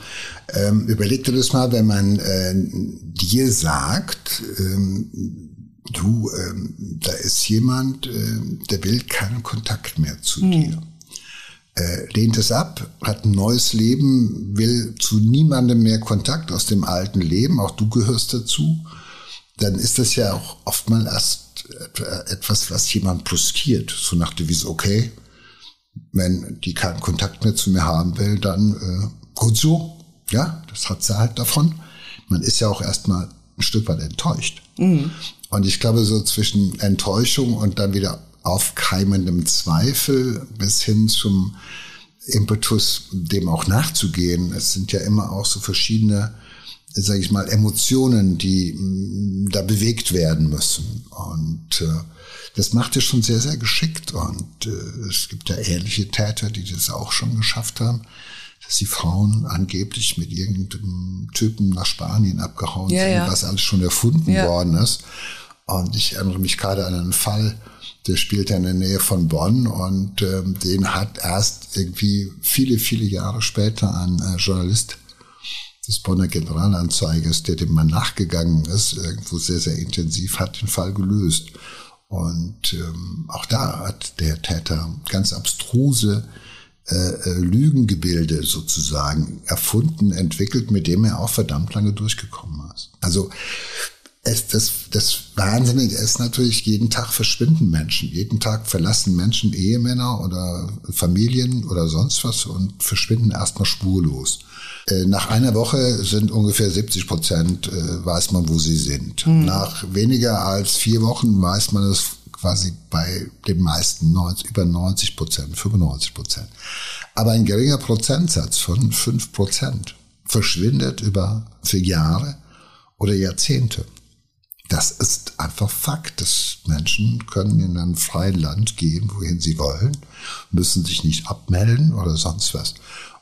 ähm, 0.54 0.86
überleg 0.86 1.24
dir 1.24 1.32
das 1.32 1.52
mal, 1.52 1.72
wenn 1.72 1.86
man 1.86 2.18
äh, 2.18 2.54
dir 2.54 3.50
sagt, 3.50 4.42
ähm, 4.58 5.10
du, 5.92 6.30
ähm, 6.30 6.74
da 7.00 7.12
ist 7.12 7.48
jemand, 7.48 8.06
äh, 8.06 8.40
der 8.70 8.82
will 8.84 9.00
keinen 9.00 9.42
Kontakt 9.42 9.98
mehr 9.98 10.20
zu 10.22 10.42
hm. 10.42 10.50
dir 10.50 10.82
äh, 11.80 12.06
lehnt 12.12 12.36
es 12.36 12.52
ab, 12.52 12.88
hat 13.02 13.24
ein 13.24 13.30
neues 13.32 13.72
Leben, 13.72 14.56
will 14.56 14.94
zu 14.98 15.18
niemandem 15.18 15.82
mehr 15.82 16.00
Kontakt 16.00 16.52
aus 16.52 16.66
dem 16.66 16.84
alten 16.84 17.20
Leben, 17.20 17.60
auch 17.60 17.72
du 17.72 17.88
gehörst 17.88 18.34
dazu, 18.34 18.84
dann 19.58 19.74
ist 19.74 19.98
das 19.98 20.16
ja 20.16 20.32
auch 20.32 20.56
oftmals 20.64 21.06
erst 21.06 21.49
etwas, 22.26 22.70
was 22.70 22.92
jemand 22.92 23.24
brüskiert, 23.24 23.90
so 23.90 24.16
nach 24.16 24.35
der 24.35 24.46
Devise, 24.46 24.68
okay, 24.68 25.11
wenn 26.12 26.61
die 26.61 26.74
keinen 26.74 27.00
Kontakt 27.00 27.44
mehr 27.44 27.54
zu 27.54 27.70
mir 27.70 27.85
haben 27.85 28.16
will, 28.18 28.38
dann 28.38 28.74
äh, 28.74 29.30
gut 29.35 29.56
so, 29.56 29.96
ja, 30.30 30.62
das 30.70 30.88
hat 30.88 31.02
sie 31.02 31.18
halt 31.18 31.38
davon. 31.38 31.74
Man 32.28 32.42
ist 32.42 32.61
ja 32.61 32.68
auch 32.68 32.80
erstmal 32.80 33.28
ein 33.59 33.62
Stück 33.62 33.88
weit 33.88 34.00
enttäuscht. 34.00 34.62
Mhm. 34.78 35.11
Und 35.50 35.66
ich 35.66 35.80
glaube, 35.80 36.04
so 36.04 36.22
zwischen 36.22 36.78
Enttäuschung 36.80 37.54
und 37.54 37.78
dann 37.78 37.92
wieder 37.92 38.22
aufkeimendem 38.42 39.46
Zweifel 39.46 40.46
bis 40.56 40.83
hin 40.83 41.09
zum 41.09 41.56
Impetus, 42.26 43.09
dem 43.12 43.48
auch 43.48 43.66
nachzugehen. 43.66 44.52
Es 44.52 44.72
sind 44.72 44.92
ja 44.92 45.00
immer 45.00 45.33
auch 45.33 45.46
so 45.46 45.61
verschiedene, 45.61 46.35
sage 46.92 47.20
ich 47.20 47.31
mal, 47.31 47.48
Emotionen, 47.48 48.37
die 48.38 48.72
mm, 48.72 49.50
da 49.50 49.62
bewegt 49.62 50.12
werden 50.12 50.48
müssen. 50.48 51.05
Und 51.11 51.81
äh, 51.83 51.87
das 52.57 52.72
macht 52.72 52.96
er 52.96 53.03
schon 53.03 53.22
sehr, 53.22 53.40
sehr 53.40 53.57
geschickt. 53.57 54.12
Und 54.12 54.66
äh, 54.66 55.09
es 55.09 55.29
gibt 55.29 55.48
ja 55.48 55.57
ähnliche 55.57 56.09
Täter, 56.09 56.50
die 56.50 56.64
das 56.70 56.90
auch 56.90 57.12
schon 57.12 57.37
geschafft 57.37 57.81
haben. 57.81 58.03
dass 58.64 58.76
die 58.76 58.87
Frauen 58.87 59.46
angeblich 59.46 60.18
mit 60.18 60.31
irgendeinem 60.33 61.29
Typen 61.35 61.70
nach 61.70 61.87
Spanien 61.87 62.40
abgehauen 62.40 62.90
Ja, 62.90 63.03
sind, 63.05 63.12
ja. 63.14 63.29
was 63.29 63.44
alles 63.44 63.62
schon 63.62 63.83
erfunden 63.83 64.31
Ja. 64.31 64.46
worden 64.48 64.74
ist. 64.74 65.03
Und 65.66 65.94
ich 65.96 66.14
erinnere 66.14 66.38
mich 66.38 66.59
gerade 66.59 66.87
an 66.87 66.94
einen 66.94 67.12
Fall, 67.12 67.57
der 68.07 68.16
spielt 68.16 68.50
ja 68.50 68.57
in 68.57 68.64
der 68.64 68.74
Nähe 68.74 68.98
von 69.00 69.29
Bonn 69.29 69.66
und 69.66 70.22
ähm, 70.22 70.59
den 70.59 70.94
hat 70.94 71.18
erst 71.22 71.76
irgendwie 71.76 72.31
viele, 72.42 72.79
viele 72.79 73.05
Jahre 73.05 73.40
später 73.42 73.94
ein 74.03 74.20
äh, 74.20 74.37
Journalist 74.37 74.96
des 75.90 75.98
Bonner 75.98 76.29
Generalanzeigers, 76.29 77.42
der 77.42 77.57
dem 77.57 77.72
mal 77.72 77.85
nachgegangen 77.85 78.64
ist, 78.66 78.92
irgendwo 78.92 79.38
sehr, 79.38 79.59
sehr 79.59 79.76
intensiv, 79.76 80.38
hat 80.38 80.62
den 80.62 80.68
Fall 80.68 80.94
gelöst. 80.94 81.48
Und 82.07 82.74
ähm, 82.74 83.24
auch 83.26 83.44
da 83.44 83.81
hat 83.81 84.20
der 84.20 84.40
Täter 84.40 84.88
ganz 85.09 85.33
abstruse 85.33 86.29
äh, 86.87 86.94
äh, 86.94 87.38
Lügengebilde 87.40 88.44
sozusagen 88.44 89.42
erfunden, 89.46 90.12
entwickelt, 90.12 90.70
mit 90.70 90.87
dem 90.87 91.05
er 91.05 91.18
auch 91.18 91.31
verdammt 91.31 91.74
lange 91.74 91.92
durchgekommen 91.92 92.70
ist. 92.72 92.90
Also 93.00 93.31
es, 94.30 94.46
das, 94.46 94.72
das 94.90 95.18
Wahnsinnige 95.34 95.96
ist 95.96 96.18
natürlich, 96.18 96.64
jeden 96.64 96.88
Tag 96.88 97.12
verschwinden 97.12 97.70
Menschen. 97.70 98.08
Jeden 98.10 98.38
Tag 98.38 98.66
verlassen 98.66 99.16
Menschen 99.16 99.52
Ehemänner 99.52 100.20
oder 100.20 100.68
Familien 100.90 101.64
oder 101.64 101.88
sonst 101.88 102.24
was 102.24 102.46
und 102.46 102.82
verschwinden 102.82 103.32
erstmal 103.32 103.66
spurlos. 103.66 104.40
Äh, 104.86 105.04
Nach 105.06 105.30
einer 105.30 105.54
Woche 105.54 106.04
sind 106.04 106.30
ungefähr 106.30 106.70
70 106.70 107.06
Prozent, 107.06 107.68
äh, 107.68 108.04
weiß 108.04 108.30
man, 108.32 108.48
wo 108.48 108.58
sie 108.58 108.76
sind. 108.76 109.26
Nach 109.26 109.84
weniger 109.92 110.44
als 110.44 110.76
vier 110.76 111.02
Wochen 111.02 111.40
weiß 111.40 111.72
man 111.72 111.84
es 111.90 112.04
quasi 112.32 112.72
bei 112.88 113.26
den 113.46 113.60
meisten 113.60 114.12
90, 114.12 114.50
über 114.50 114.64
90 114.64 115.16
Prozent, 115.16 115.58
95 115.58 116.14
Prozent. 116.14 116.48
Aber 117.14 117.32
ein 117.32 117.44
geringer 117.44 117.78
Prozentsatz 117.78 118.58
von 118.58 118.92
5 118.92 119.32
Prozent 119.32 119.94
verschwindet 120.24 121.00
über 121.00 121.44
für 121.62 121.78
Jahre 121.78 122.36
oder 122.98 123.14
Jahrzehnte. 123.14 123.84
Das 124.70 124.92
ist 124.92 125.35
einfach 125.38 125.68
Fakt. 125.68 126.20
Das 126.20 126.59
Menschen 126.66 127.26
können 127.26 127.59
in 127.59 127.76
ein 127.76 127.96
freies 127.96 128.40
Land 128.40 128.76
gehen, 128.76 129.11
wohin 129.12 129.40
sie 129.40 129.59
wollen, 129.59 129.96
müssen 130.52 130.85
sich 130.85 131.02
nicht 131.02 131.26
abmelden 131.26 131.92
oder 131.92 132.16
sonst 132.16 132.54
was. 132.54 132.74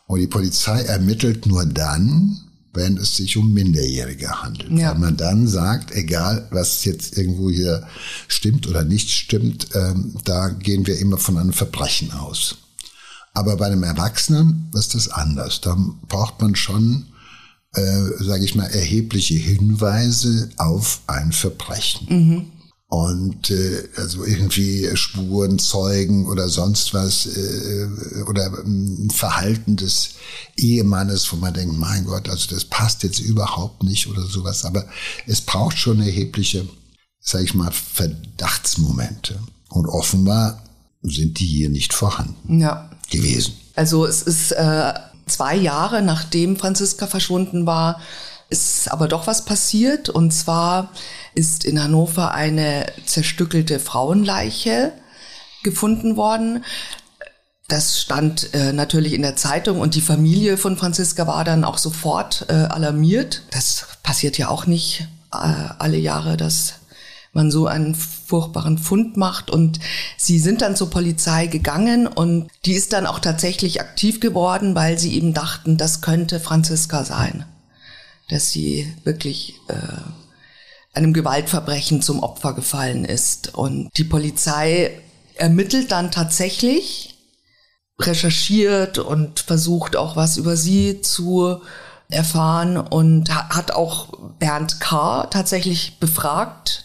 Und 0.07 0.21
die 0.21 0.27
Polizei 0.27 0.83
ermittelt 0.83 1.47
nur 1.47 1.65
dann, 1.65 2.39
wenn 2.75 2.99
es 2.99 3.17
sich 3.17 3.39
um 3.39 3.55
Minderjährige 3.55 4.43
handelt. 4.43 4.71
Ja. 4.73 4.91
Weil 4.91 4.99
man 4.99 5.17
dann 5.17 5.49
sagt, 5.49 5.91
egal 5.93 6.47
was 6.51 6.85
jetzt 6.85 7.17
irgendwo 7.17 7.49
hier 7.49 7.87
stimmt 8.29 8.67
oder 8.67 8.85
nicht 8.85 9.11
stimmt, 9.11 9.69
ähm, 9.75 10.17
da 10.25 10.51
gehen 10.51 10.87
wir 10.87 10.99
immer 10.99 11.17
von 11.17 11.39
einem 11.39 11.55
Verbrechen 11.55 12.13
aus. 12.13 12.57
Aber 13.33 13.57
bei 13.57 13.67
einem 13.67 13.85
Erwachsenen 13.85 14.71
ist 14.75 14.95
das 14.95 15.09
anders. 15.09 15.63
Da 15.63 15.79
braucht 16.09 16.43
man 16.43 16.57
schon 16.57 17.07
äh, 17.75 18.03
sage 18.25 18.45
ich 18.45 18.55
mal, 18.55 18.67
erhebliche 18.67 19.35
Hinweise 19.35 20.51
auf 20.57 21.01
ein 21.07 21.33
Verbrechen. 21.33 22.53
Und 22.91 23.51
äh, 23.51 23.87
also 23.97 24.25
irgendwie 24.25 24.89
Spuren, 24.97 25.59
Zeugen 25.59 26.27
oder 26.27 26.49
sonst 26.49 26.95
was 26.95 27.27
äh, 27.27 27.87
oder 28.27 28.47
ein 28.65 29.11
Verhalten 29.13 29.77
des 29.77 30.15
Ehemannes, 30.57 31.31
wo 31.31 31.37
man 31.37 31.53
denkt, 31.53 31.77
mein 31.77 32.07
Gott, 32.07 32.31
also 32.31 32.47
das 32.49 32.65
passt 32.65 33.03
jetzt 33.03 33.21
überhaupt 33.21 33.83
nicht 33.83 34.07
oder 34.07 34.23
sowas. 34.25 34.65
Aber 34.65 34.87
es 35.27 35.43
braucht 35.43 35.77
schon 35.77 36.01
erhebliche, 36.01 36.67
sage 37.21 37.45
ich 37.45 37.53
mal, 37.55 37.71
Verdachtsmomente. 37.73 39.39
Und 39.69 39.87
offenbar 39.87 40.63
sind 41.03 41.39
die 41.41 41.47
hier 41.47 41.69
nicht 41.69 41.93
vorhanden 41.93 42.59
Ja. 42.61 42.91
gewesen. 43.11 43.53
Also 43.75 44.07
es 44.07 44.23
ist 44.23 44.53
äh, 44.53 44.93
zwei 45.29 45.55
Jahre 45.55 46.03
nachdem 46.03 46.57
Franziska 46.57 47.07
verschwunden 47.07 47.67
war, 47.67 48.01
ist 48.51 48.91
aber 48.91 49.09
doch 49.09 49.27
was 49.27 49.45
passiert. 49.45 50.09
Und 50.09 50.33
zwar 50.33 50.91
ist 51.35 51.65
in 51.65 51.83
Hannover 51.83 52.33
eine 52.33 52.87
zerstückelte 53.05 53.79
Frauenleiche 53.81 54.93
gefunden 55.63 56.17
worden. 56.17 56.65
Das 57.69 58.01
stand 58.01 58.55
äh, 58.55 58.73
natürlich 58.73 59.13
in 59.13 59.21
der 59.21 59.37
Zeitung 59.37 59.81
und 59.81 59.95
die 59.95 60.01
Familie 60.01 60.57
von 60.57 60.79
Franziska 60.79 61.27
war 61.27 61.45
dann 61.45 61.65
auch 61.65 61.77
sofort 61.77 62.47
äh, 62.49 62.55
alarmiert. 62.55 63.43
Das 63.51 63.87
passiert 64.03 64.39
ja 64.39 64.49
auch 64.49 64.65
nicht 64.65 65.07
äh, 65.33 65.37
alle 65.79 65.99
Jahre, 65.99 66.39
dass 66.39 66.78
man 67.39 67.51
so 67.53 67.69
einen 67.69 67.95
furchtbaren 67.95 68.79
Fund 68.79 69.17
macht. 69.17 69.49
Und 69.49 69.79
sie 70.17 70.39
sind 70.41 70.61
dann 70.61 70.77
zur 70.77 70.91
Polizei 70.91 71.47
gegangen 71.47 72.07
und 72.09 72.49
die 72.65 72.75
ist 72.75 72.93
dann 72.93 73.07
auch 73.07 73.21
tatsächlich 73.21 73.81
aktiv 73.81 74.21
geworden, 74.21 74.75
weil 74.75 74.99
sie 74.99 75.15
eben 75.15 75.33
dachten, 75.33 75.79
das 75.79 76.01
könnte 76.01 76.41
Franziska 76.41 77.05
sein. 77.05 77.45
Dass 78.29 78.51
sie 78.51 78.93
wirklich 79.05 79.55
äh, 79.69 79.75
einem 80.93 81.13
Gewaltverbrechen 81.13 82.03
zum 82.03 82.23
Opfer 82.23 82.55
gefallen 82.55 83.05
ist. 83.05 83.55
Und 83.55 83.91
die 83.97 84.05
Polizei 84.05 85.01
ermittelt 85.37 85.93
dann 85.93 86.11
tatsächlich, 86.11 87.15
recherchiert 88.01 88.99
und 88.99 89.41
versucht 89.41 89.97
auch 89.97 90.17
was 90.17 90.37
über 90.37 90.57
sie 90.57 91.01
zu 91.01 91.63
erfahren 92.11 92.77
und 92.79 93.35
ha- 93.35 93.49
hat 93.51 93.71
auch 93.73 94.09
Bernd 94.39 94.81
K. 94.81 95.27
tatsächlich 95.31 95.99
befragt 96.01 96.85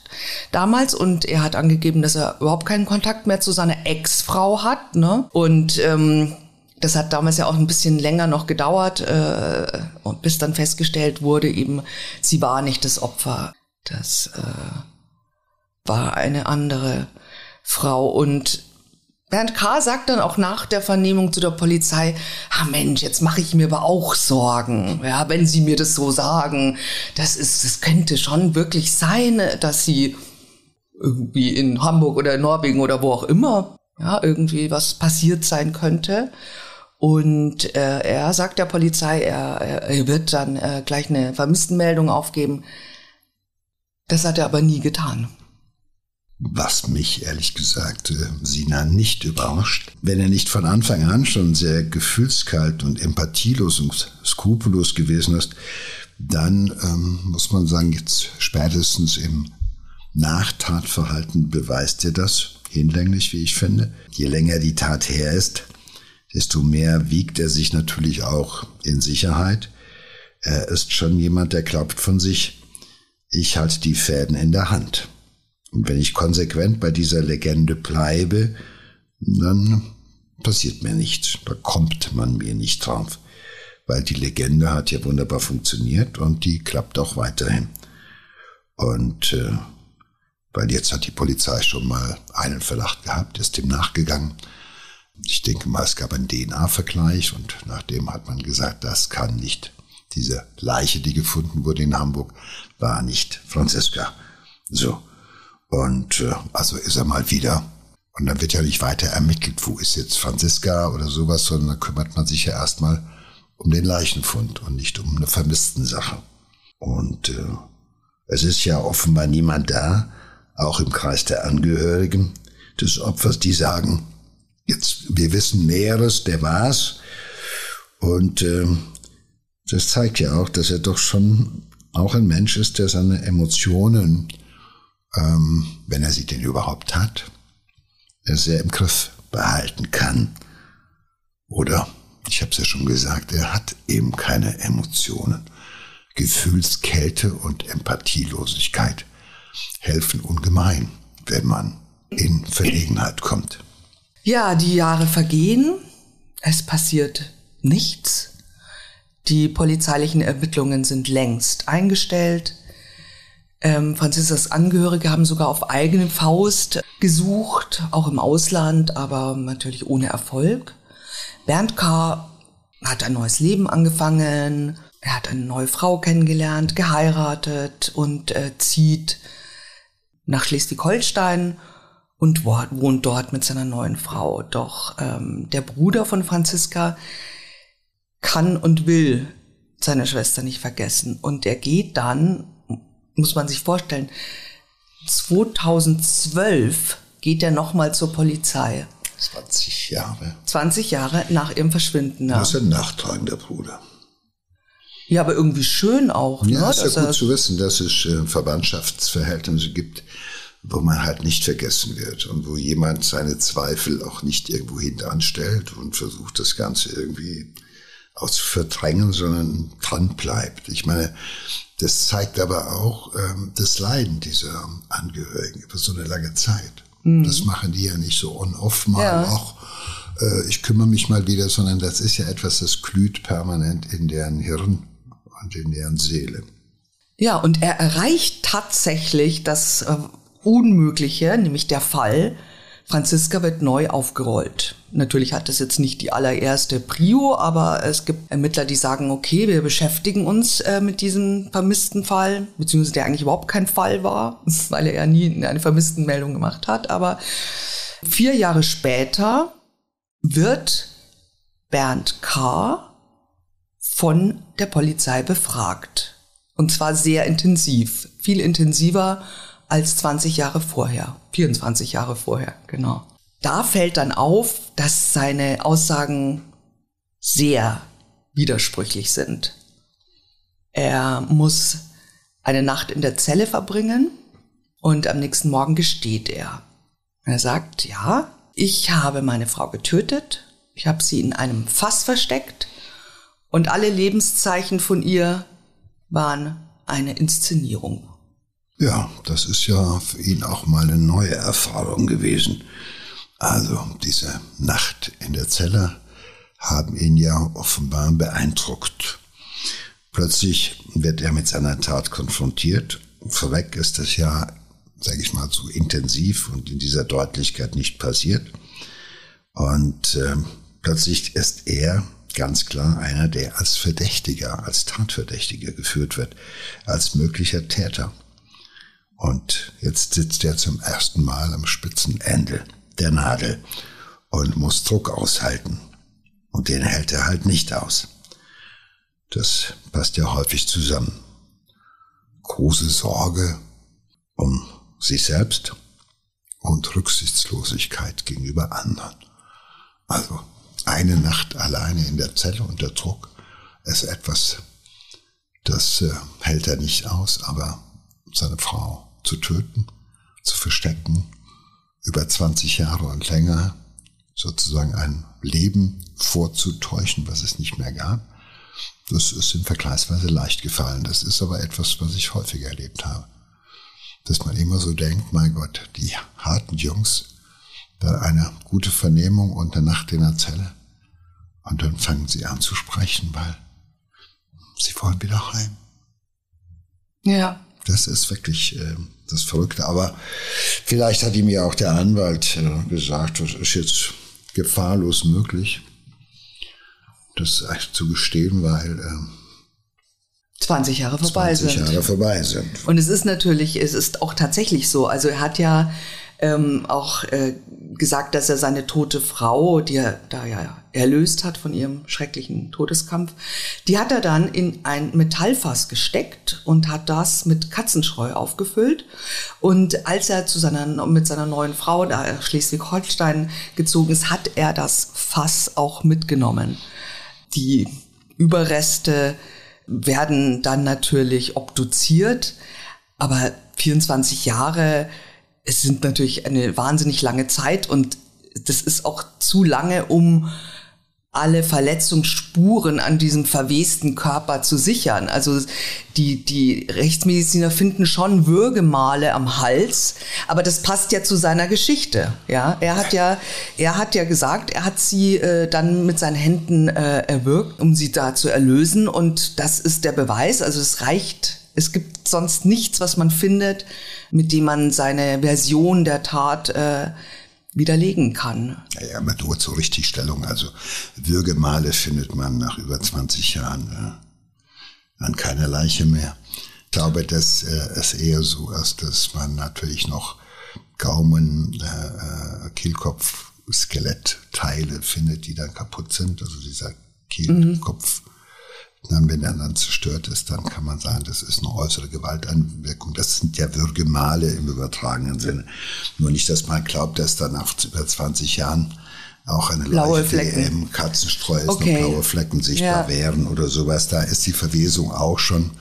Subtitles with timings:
[0.52, 4.96] damals und er hat angegeben, dass er überhaupt keinen Kontakt mehr zu seiner Ex-Frau hat.
[4.96, 5.30] Ne?
[5.32, 6.36] Und ähm,
[6.80, 9.66] das hat damals ja auch ein bisschen länger noch gedauert, äh,
[10.04, 11.82] und bis dann festgestellt wurde, eben,
[12.20, 13.54] sie war nicht das Opfer.
[13.86, 17.08] Das äh, war eine andere
[17.64, 18.08] Frau.
[18.08, 18.64] Und
[19.34, 19.82] Bernd K.
[19.82, 22.14] sagt dann auch nach der Vernehmung zu der Polizei,
[22.52, 26.12] ah Mensch, jetzt mache ich mir aber auch Sorgen, ja, wenn Sie mir das so
[26.12, 26.78] sagen.
[27.16, 30.16] Das ist, das könnte schon wirklich sein, dass Sie
[31.02, 35.74] irgendwie in Hamburg oder in Norwegen oder wo auch immer, ja, irgendwie was passiert sein
[35.74, 36.32] könnte.
[37.00, 42.66] Und äh, er sagt der Polizei, er, er, wird dann äh, gleich eine Vermisstenmeldung aufgeben.
[44.08, 45.28] Das hat er aber nie getan.
[46.52, 49.92] Was mich ehrlich gesagt äh, Sina nicht überrascht.
[50.02, 55.56] Wenn er nicht von Anfang an schon sehr gefühlskalt und empathielos und skrupellos gewesen ist,
[56.20, 59.52] dann ähm, muss man sagen, jetzt spätestens im
[60.14, 63.94] Nachtatverhalten beweist er das hinlänglich, wie ich finde.
[64.12, 65.64] Je länger die Tat her ist,
[66.34, 69.70] desto mehr wiegt er sich natürlich auch in Sicherheit.
[70.42, 72.62] Er ist schon jemand, der glaubt von sich,
[73.30, 75.08] ich halte die Fäden in der Hand.
[75.76, 78.56] Wenn ich konsequent bei dieser Legende bleibe,
[79.20, 79.82] dann
[80.44, 81.40] passiert mir nichts.
[81.46, 83.20] Da kommt man mir nicht drauf.
[83.88, 87.70] Weil die Legende hat ja wunderbar funktioniert und die klappt auch weiterhin.
[88.76, 89.58] Und äh,
[90.54, 94.36] weil jetzt hat die Polizei schon mal einen Verdacht gehabt, ist dem nachgegangen.
[95.26, 99.74] Ich denke mal, es gab einen DNA-Vergleich und nachdem hat man gesagt, das kann nicht.
[100.14, 102.34] Diese Leiche, die gefunden wurde in Hamburg,
[102.78, 104.14] war nicht Franziska.
[104.70, 105.02] So.
[105.74, 107.66] Und äh, also ist er mal wieder.
[108.14, 111.80] Und dann wird ja nicht weiter ermittelt, wo ist jetzt Franziska oder sowas, sondern dann
[111.80, 113.02] kümmert man sich ja erstmal
[113.58, 116.22] um den Leichenfund und nicht um eine vermissten Sache.
[116.78, 117.58] Und äh,
[118.28, 120.14] es ist ja offenbar niemand da,
[120.54, 122.34] auch im Kreis der Angehörigen
[122.80, 124.06] des Opfers, die sagen,
[124.68, 127.00] jetzt, wir wissen Näheres, der war's.
[128.00, 128.68] Und äh,
[129.72, 134.28] das zeigt ja auch, dass er doch schon auch ein Mensch ist, der seine Emotionen,
[135.16, 137.32] ähm, wenn er sie denn überhaupt hat,
[138.24, 140.36] sehr im Griff behalten kann.
[141.48, 141.88] Oder,
[142.28, 145.46] ich habe es ja schon gesagt, er hat eben keine Emotionen.
[146.16, 149.06] Gefühlskälte und Empathielosigkeit
[149.80, 150.90] helfen ungemein,
[151.26, 153.60] wenn man in Verlegenheit kommt.
[154.24, 155.80] Ja, die Jahre vergehen,
[156.42, 158.34] es passiert nichts.
[159.28, 162.56] Die polizeilichen Ermittlungen sind längst eingestellt.
[163.64, 170.08] Ähm, Franziskas Angehörige haben sogar auf eigene Faust gesucht, auch im Ausland, aber natürlich ohne
[170.08, 170.76] Erfolg.
[171.46, 172.30] Bernd K.
[172.84, 174.78] hat ein neues Leben angefangen.
[175.00, 179.20] Er hat eine neue Frau kennengelernt, geheiratet und äh, zieht
[180.26, 181.58] nach Schleswig-Holstein
[182.18, 184.44] und wohnt dort mit seiner neuen Frau.
[184.44, 186.98] Doch ähm, der Bruder von Franziska
[188.22, 189.28] kann und will
[189.80, 191.20] seine Schwester nicht vergessen.
[191.22, 192.53] Und er geht dann,
[193.16, 194.10] muss man sich vorstellen,
[195.08, 198.88] 2012 geht er nochmal zur Polizei.
[199.18, 200.36] 20 Jahre.
[200.46, 202.30] 20 Jahre nach ihrem Verschwinden.
[202.30, 202.40] Ja.
[202.40, 203.82] Das ist ein nachtragender Bruder.
[205.08, 206.46] Ja, aber irgendwie schön auch.
[206.46, 206.70] Ja, ne?
[206.72, 210.04] ist ja gut zu wissen, dass es äh, Verwandtschaftsverhältnisse gibt,
[210.64, 215.76] wo man halt nicht vergessen wird und wo jemand seine Zweifel auch nicht irgendwo hintanstellt
[215.78, 217.54] und versucht, das Ganze irgendwie
[218.16, 220.70] aus verdrängen, sondern dran bleibt.
[220.70, 221.16] Ich meine,
[221.84, 226.84] das zeigt aber auch ähm, das Leiden dieser Angehörigen über so eine lange Zeit.
[227.04, 227.26] Mhm.
[227.26, 229.24] Das machen die ja nicht so on-off mal ja.
[229.24, 229.56] auch.
[230.22, 234.08] Äh, ich kümmere mich mal wieder, sondern das ist ja etwas, das glüht permanent in
[234.08, 234.88] deren Hirn
[235.42, 236.44] und in deren Seele.
[237.20, 239.98] Ja, und er erreicht tatsächlich das äh,
[240.44, 242.38] Unmögliche, nämlich der Fall,
[242.86, 244.76] Franziska wird neu aufgerollt.
[244.92, 249.48] Natürlich hat das jetzt nicht die allererste Prio, aber es gibt Ermittler, die sagen, okay,
[249.48, 254.42] wir beschäftigen uns äh, mit diesem vermissten Fall, beziehungsweise der eigentlich überhaupt kein Fall war,
[254.70, 256.90] weil er ja nie eine vermissten Meldung gemacht hat.
[256.90, 257.18] Aber
[258.04, 259.54] vier Jahre später
[260.22, 260.90] wird
[261.70, 262.94] Bernd K.
[263.80, 266.16] von der Polizei befragt.
[266.56, 269.24] Und zwar sehr intensiv, viel intensiver
[269.68, 273.06] als 20 Jahre vorher, 24 Jahre vorher, genau.
[273.42, 276.42] Da fällt dann auf, dass seine Aussagen
[277.20, 277.82] sehr
[278.34, 279.56] widersprüchlich sind.
[280.72, 281.78] Er muss
[282.42, 284.12] eine Nacht in der Zelle verbringen
[284.82, 286.62] und am nächsten Morgen gesteht er.
[287.26, 290.44] Er sagt, ja, ich habe meine Frau getötet,
[290.74, 292.68] ich habe sie in einem Fass versteckt
[293.50, 295.46] und alle Lebenszeichen von ihr
[296.10, 298.13] waren eine Inszenierung.
[298.84, 302.66] Ja, das ist ja für ihn auch mal eine neue Erfahrung gewesen.
[303.40, 306.02] Also diese Nacht in der Zelle
[306.60, 309.20] haben ihn ja offenbar beeindruckt.
[310.12, 313.00] Plötzlich wird er mit seiner Tat konfrontiert.
[313.26, 314.48] Vorweg ist das ja,
[315.00, 318.52] sage ich mal, so intensiv und in dieser Deutlichkeit nicht passiert.
[319.54, 320.36] Und äh,
[320.82, 326.36] plötzlich ist er ganz klar einer, der als Verdächtiger, als Tatverdächtiger geführt wird,
[326.86, 328.12] als möglicher Täter.
[329.24, 332.66] Und jetzt sitzt er zum ersten Mal am spitzen Ende
[333.00, 333.64] der Nadel
[334.30, 335.80] und muss Druck aushalten.
[336.52, 338.10] Und den hält er halt nicht aus.
[339.30, 341.24] Das passt ja häufig zusammen.
[342.42, 343.58] Große Sorge
[344.36, 344.68] um
[345.00, 345.74] sich selbst
[346.60, 349.16] und Rücksichtslosigkeit gegenüber anderen.
[350.06, 350.38] Also
[350.84, 353.30] eine Nacht alleine in der Zelle unter Druck
[353.86, 354.58] ist etwas,
[355.64, 357.82] das äh, hält er nicht aus, aber
[358.34, 359.88] seine Frau zu töten,
[360.44, 361.26] zu verstecken,
[362.04, 363.76] über 20 Jahre und länger
[364.36, 368.22] sozusagen ein Leben vorzutäuschen, was es nicht mehr gab.
[369.10, 371.04] Das ist ihm vergleichsweise leicht gefallen.
[371.04, 373.28] Das ist aber etwas, was ich häufiger erlebt habe.
[374.26, 377.26] Dass man immer so denkt, mein Gott, die harten Jungs,
[378.00, 380.74] da eine gute Vernehmung und eine Nacht in der Zelle.
[381.64, 383.58] Und dann fangen sie an zu sprechen, weil
[384.78, 385.78] sie wollen wieder heim.
[387.24, 387.66] Ja.
[387.86, 388.96] Das ist wirklich äh,
[389.34, 389.86] das Verrückte.
[389.86, 390.16] Aber
[390.86, 394.14] vielleicht hat ihm ja auch der Anwalt äh, gesagt, das ist jetzt
[394.54, 395.82] gefahrlos möglich,
[397.36, 401.90] das zu gestehen, weil äh, 20 Jahre vorbei 20 sind.
[401.90, 402.68] Jahre vorbei sind.
[402.86, 405.08] Und es ist natürlich, es ist auch tatsächlich so.
[405.08, 405.92] Also er hat ja
[406.40, 407.54] ähm, auch äh,
[407.96, 412.72] gesagt, dass er seine tote Frau, die er da ja erlöst hat von ihrem schrecklichen
[412.72, 413.34] Todeskampf,
[413.88, 419.06] die hat er dann in ein Metallfass gesteckt und hat das mit Katzenschreu aufgefüllt.
[419.60, 424.74] Und als er zu seiner, mit seiner neuen Frau da Schleswig-Holstein gezogen ist, hat er
[424.74, 426.78] das Fass auch mitgenommen.
[427.56, 427.88] die
[428.38, 429.36] Überreste
[429.88, 432.56] werden dann natürlich obduziert,
[433.18, 435.10] aber 24 Jahre,
[435.64, 438.18] es sind natürlich eine wahnsinnig lange Zeit und
[438.66, 440.50] das ist auch zu lange, um
[441.34, 445.30] alle Verletzungsspuren an diesem verwesten Körper zu sichern.
[445.30, 445.60] Also
[446.16, 450.14] die, die Rechtsmediziner finden schon Würgemale am Hals,
[450.48, 452.32] aber das passt ja zu seiner Geschichte.
[452.48, 453.38] Ja, er hat ja,
[453.78, 457.96] er hat ja gesagt, er hat sie äh, dann mit seinen Händen äh, erwürgt, um
[457.96, 460.62] sie da zu erlösen und das ist der Beweis.
[460.62, 461.63] Also es reicht.
[461.76, 463.86] Es gibt sonst nichts, was man findet,
[464.32, 467.12] mit dem man seine Version der Tat äh,
[467.74, 468.84] widerlegen kann.
[468.94, 470.46] Ja, ja, aber nur zur Richtigstellung.
[470.46, 470.68] Also
[471.16, 474.20] Würgemale findet man nach über 20 Jahren
[475.20, 476.38] äh, an keiner Leiche mehr.
[476.86, 480.38] Ich glaube, dass äh, es eher so ist, dass man natürlich noch
[481.00, 486.42] Gaumen, äh, äh Kehlkopf, Skelettteile findet, die dann kaputt sind.
[486.44, 486.94] Also dieser
[487.30, 488.22] Kehlkopf.
[488.26, 488.33] Mhm
[489.10, 493.14] dann, wenn er dann zerstört ist, dann kann man sagen, das ist eine äußere Gewalteinwirkung.
[493.14, 495.66] Das sind ja Würgemale im übertragenen Sinne.
[496.18, 498.94] Nur nicht, dass man glaubt, dass dann nach über 20 Jahren
[499.46, 500.92] auch eine blaue leichte Flecken.
[500.92, 501.94] Katzenstreu ist, okay.
[501.94, 503.08] noch blaue Flecken sichtbar ja.
[503.10, 504.08] wären oder sowas.
[504.08, 505.72] Da ist die Verwesung auch schon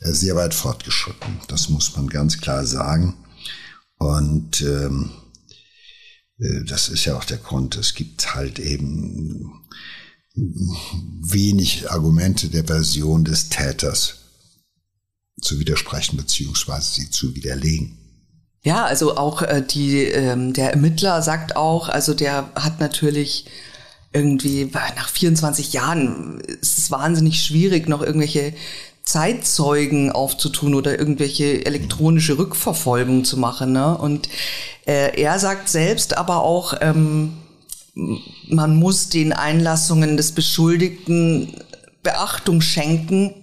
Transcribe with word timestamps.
äh, 0.00 0.12
sehr 0.12 0.36
weit 0.36 0.54
fortgeschritten. 0.54 1.40
Das 1.48 1.68
muss 1.68 1.96
man 1.96 2.06
ganz 2.08 2.38
klar 2.38 2.64
sagen. 2.64 3.14
Und 3.98 4.60
ähm, 4.60 5.10
äh, 6.38 6.64
das 6.64 6.88
ist 6.88 7.04
ja 7.04 7.16
auch 7.16 7.24
der 7.24 7.38
Grund. 7.38 7.76
Es 7.76 7.94
gibt 7.94 8.34
halt 8.36 8.60
eben 8.60 9.50
wenig 11.20 11.90
Argumente 11.90 12.48
der 12.48 12.64
Version 12.64 13.24
des 13.24 13.48
Täters 13.48 14.14
zu 15.40 15.58
widersprechen 15.58 16.16
beziehungsweise 16.16 16.94
sie 16.94 17.10
zu 17.10 17.34
widerlegen. 17.34 17.96
Ja, 18.62 18.84
also 18.84 19.16
auch 19.16 19.42
äh, 19.42 19.62
die, 19.62 20.02
ähm, 20.02 20.52
der 20.52 20.72
Ermittler 20.72 21.22
sagt 21.22 21.56
auch, 21.56 21.88
also 21.88 22.12
der 22.12 22.50
hat 22.54 22.80
natürlich 22.80 23.46
irgendwie 24.12 24.70
nach 24.72 25.08
24 25.08 25.72
Jahren 25.72 26.40
ist 26.40 26.78
es 26.78 26.90
wahnsinnig 26.90 27.42
schwierig, 27.42 27.88
noch 27.88 28.02
irgendwelche 28.02 28.54
Zeitzeugen 29.04 30.12
aufzutun 30.12 30.74
oder 30.74 30.98
irgendwelche 30.98 31.64
elektronische 31.64 32.36
Rückverfolgung 32.36 33.24
zu 33.24 33.38
machen. 33.38 33.72
Ne? 33.72 33.96
Und 33.96 34.28
äh, 34.86 35.18
er 35.20 35.38
sagt 35.38 35.68
selbst 35.68 36.16
aber 36.16 36.42
auch, 36.42 36.74
ähm, 36.80 37.34
man 38.48 38.76
muss 38.76 39.08
den 39.08 39.32
Einlassungen 39.32 40.16
des 40.16 40.32
Beschuldigten 40.32 41.54
Beachtung 42.02 42.60
schenken. 42.60 43.34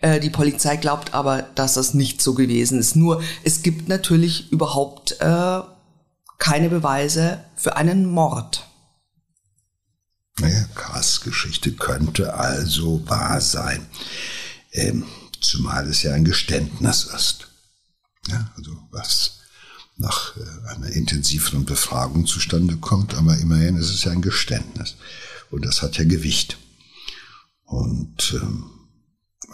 Äh, 0.00 0.20
die 0.20 0.30
Polizei 0.30 0.76
glaubt 0.76 1.12
aber, 1.12 1.42
dass 1.42 1.74
das 1.74 1.94
nicht 1.94 2.22
so 2.22 2.34
gewesen 2.34 2.78
ist. 2.78 2.94
Nur 2.94 3.22
es 3.42 3.62
gibt 3.62 3.88
natürlich 3.88 4.52
überhaupt 4.52 5.20
äh, 5.20 5.60
keine 6.38 6.68
Beweise 6.68 7.44
für 7.56 7.76
einen 7.76 8.06
Mord. 8.06 8.66
Naja, 10.38 10.64
Kars 10.74 11.20
Geschichte 11.20 11.72
könnte 11.72 12.34
also 12.34 13.08
wahr 13.08 13.40
sein. 13.40 13.86
Ähm, 14.72 15.04
zumal 15.40 15.88
es 15.88 16.02
ja 16.02 16.12
ein 16.12 16.24
Geständnis 16.24 17.04
ist. 17.04 17.48
Ja, 18.28 18.50
also 18.56 18.72
was 18.90 19.38
nach 19.96 20.36
äh, 20.36 20.74
einer 20.74 20.88
intensiveren 20.88 21.64
Befragung 21.64 22.26
zustande 22.26 22.76
kommt, 22.76 23.14
aber 23.14 23.36
immerhin 23.38 23.76
ist 23.76 23.90
es 23.90 24.04
ja 24.04 24.12
ein 24.12 24.22
Geständnis. 24.22 24.96
Und 25.50 25.64
das 25.64 25.82
hat 25.82 25.96
ja 25.98 26.04
Gewicht. 26.04 26.58
Und 27.64 28.38
ähm, 28.42 28.64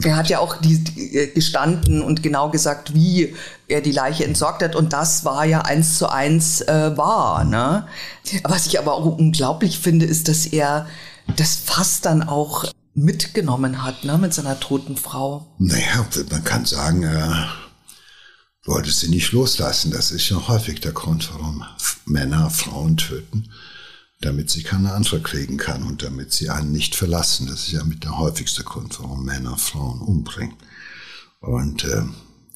er 0.02 0.16
hat 0.16 0.28
ja 0.28 0.38
auch 0.38 0.56
die, 0.56 0.82
die, 0.82 1.16
äh, 1.16 1.26
gestanden 1.32 2.02
und 2.02 2.22
genau 2.22 2.50
gesagt, 2.50 2.94
wie 2.94 3.34
er 3.68 3.80
die 3.80 3.92
Leiche 3.92 4.24
entsorgt 4.24 4.62
hat. 4.62 4.74
Und 4.74 4.92
das 4.92 5.24
war 5.24 5.44
ja 5.44 5.62
eins 5.62 5.98
zu 5.98 6.08
eins 6.08 6.62
äh, 6.62 6.96
wahr. 6.96 7.44
Ne? 7.44 7.86
Was 8.44 8.66
ich 8.66 8.78
aber 8.78 8.94
auch 8.94 9.18
unglaublich 9.18 9.78
finde, 9.78 10.06
ist, 10.06 10.28
dass 10.28 10.46
er 10.46 10.86
das 11.36 11.54
Fass 11.54 12.00
dann 12.00 12.22
auch 12.22 12.64
mitgenommen 12.94 13.82
hat 13.82 14.04
ne, 14.04 14.18
mit 14.18 14.34
seiner 14.34 14.58
toten 14.58 14.96
Frau. 14.96 15.46
Naja, 15.58 16.06
man 16.30 16.44
kann 16.44 16.64
sagen, 16.64 17.02
er 17.02 17.50
wollte 18.64 18.90
sie 18.90 19.08
nicht 19.08 19.32
loslassen. 19.32 19.90
Das 19.90 20.10
ist 20.10 20.28
ja 20.28 20.48
häufig 20.48 20.80
der 20.80 20.92
Grund, 20.92 21.30
warum 21.32 21.64
Männer 22.04 22.50
Frauen 22.50 22.96
töten, 22.96 23.50
damit 24.20 24.50
sie 24.50 24.62
keine 24.62 24.92
andere 24.92 25.20
kriegen 25.20 25.56
kann 25.56 25.82
und 25.82 26.02
damit 26.02 26.32
sie 26.32 26.50
einen 26.50 26.72
nicht 26.72 26.94
verlassen. 26.94 27.46
Das 27.46 27.66
ist 27.66 27.72
ja 27.72 27.84
mit 27.84 28.04
der 28.04 28.18
häufigste 28.18 28.64
Grund, 28.64 28.98
warum 29.00 29.24
Männer 29.24 29.56
Frauen 29.56 30.00
umbringen. 30.00 30.56
Und 31.40 31.84
äh, 31.84 32.02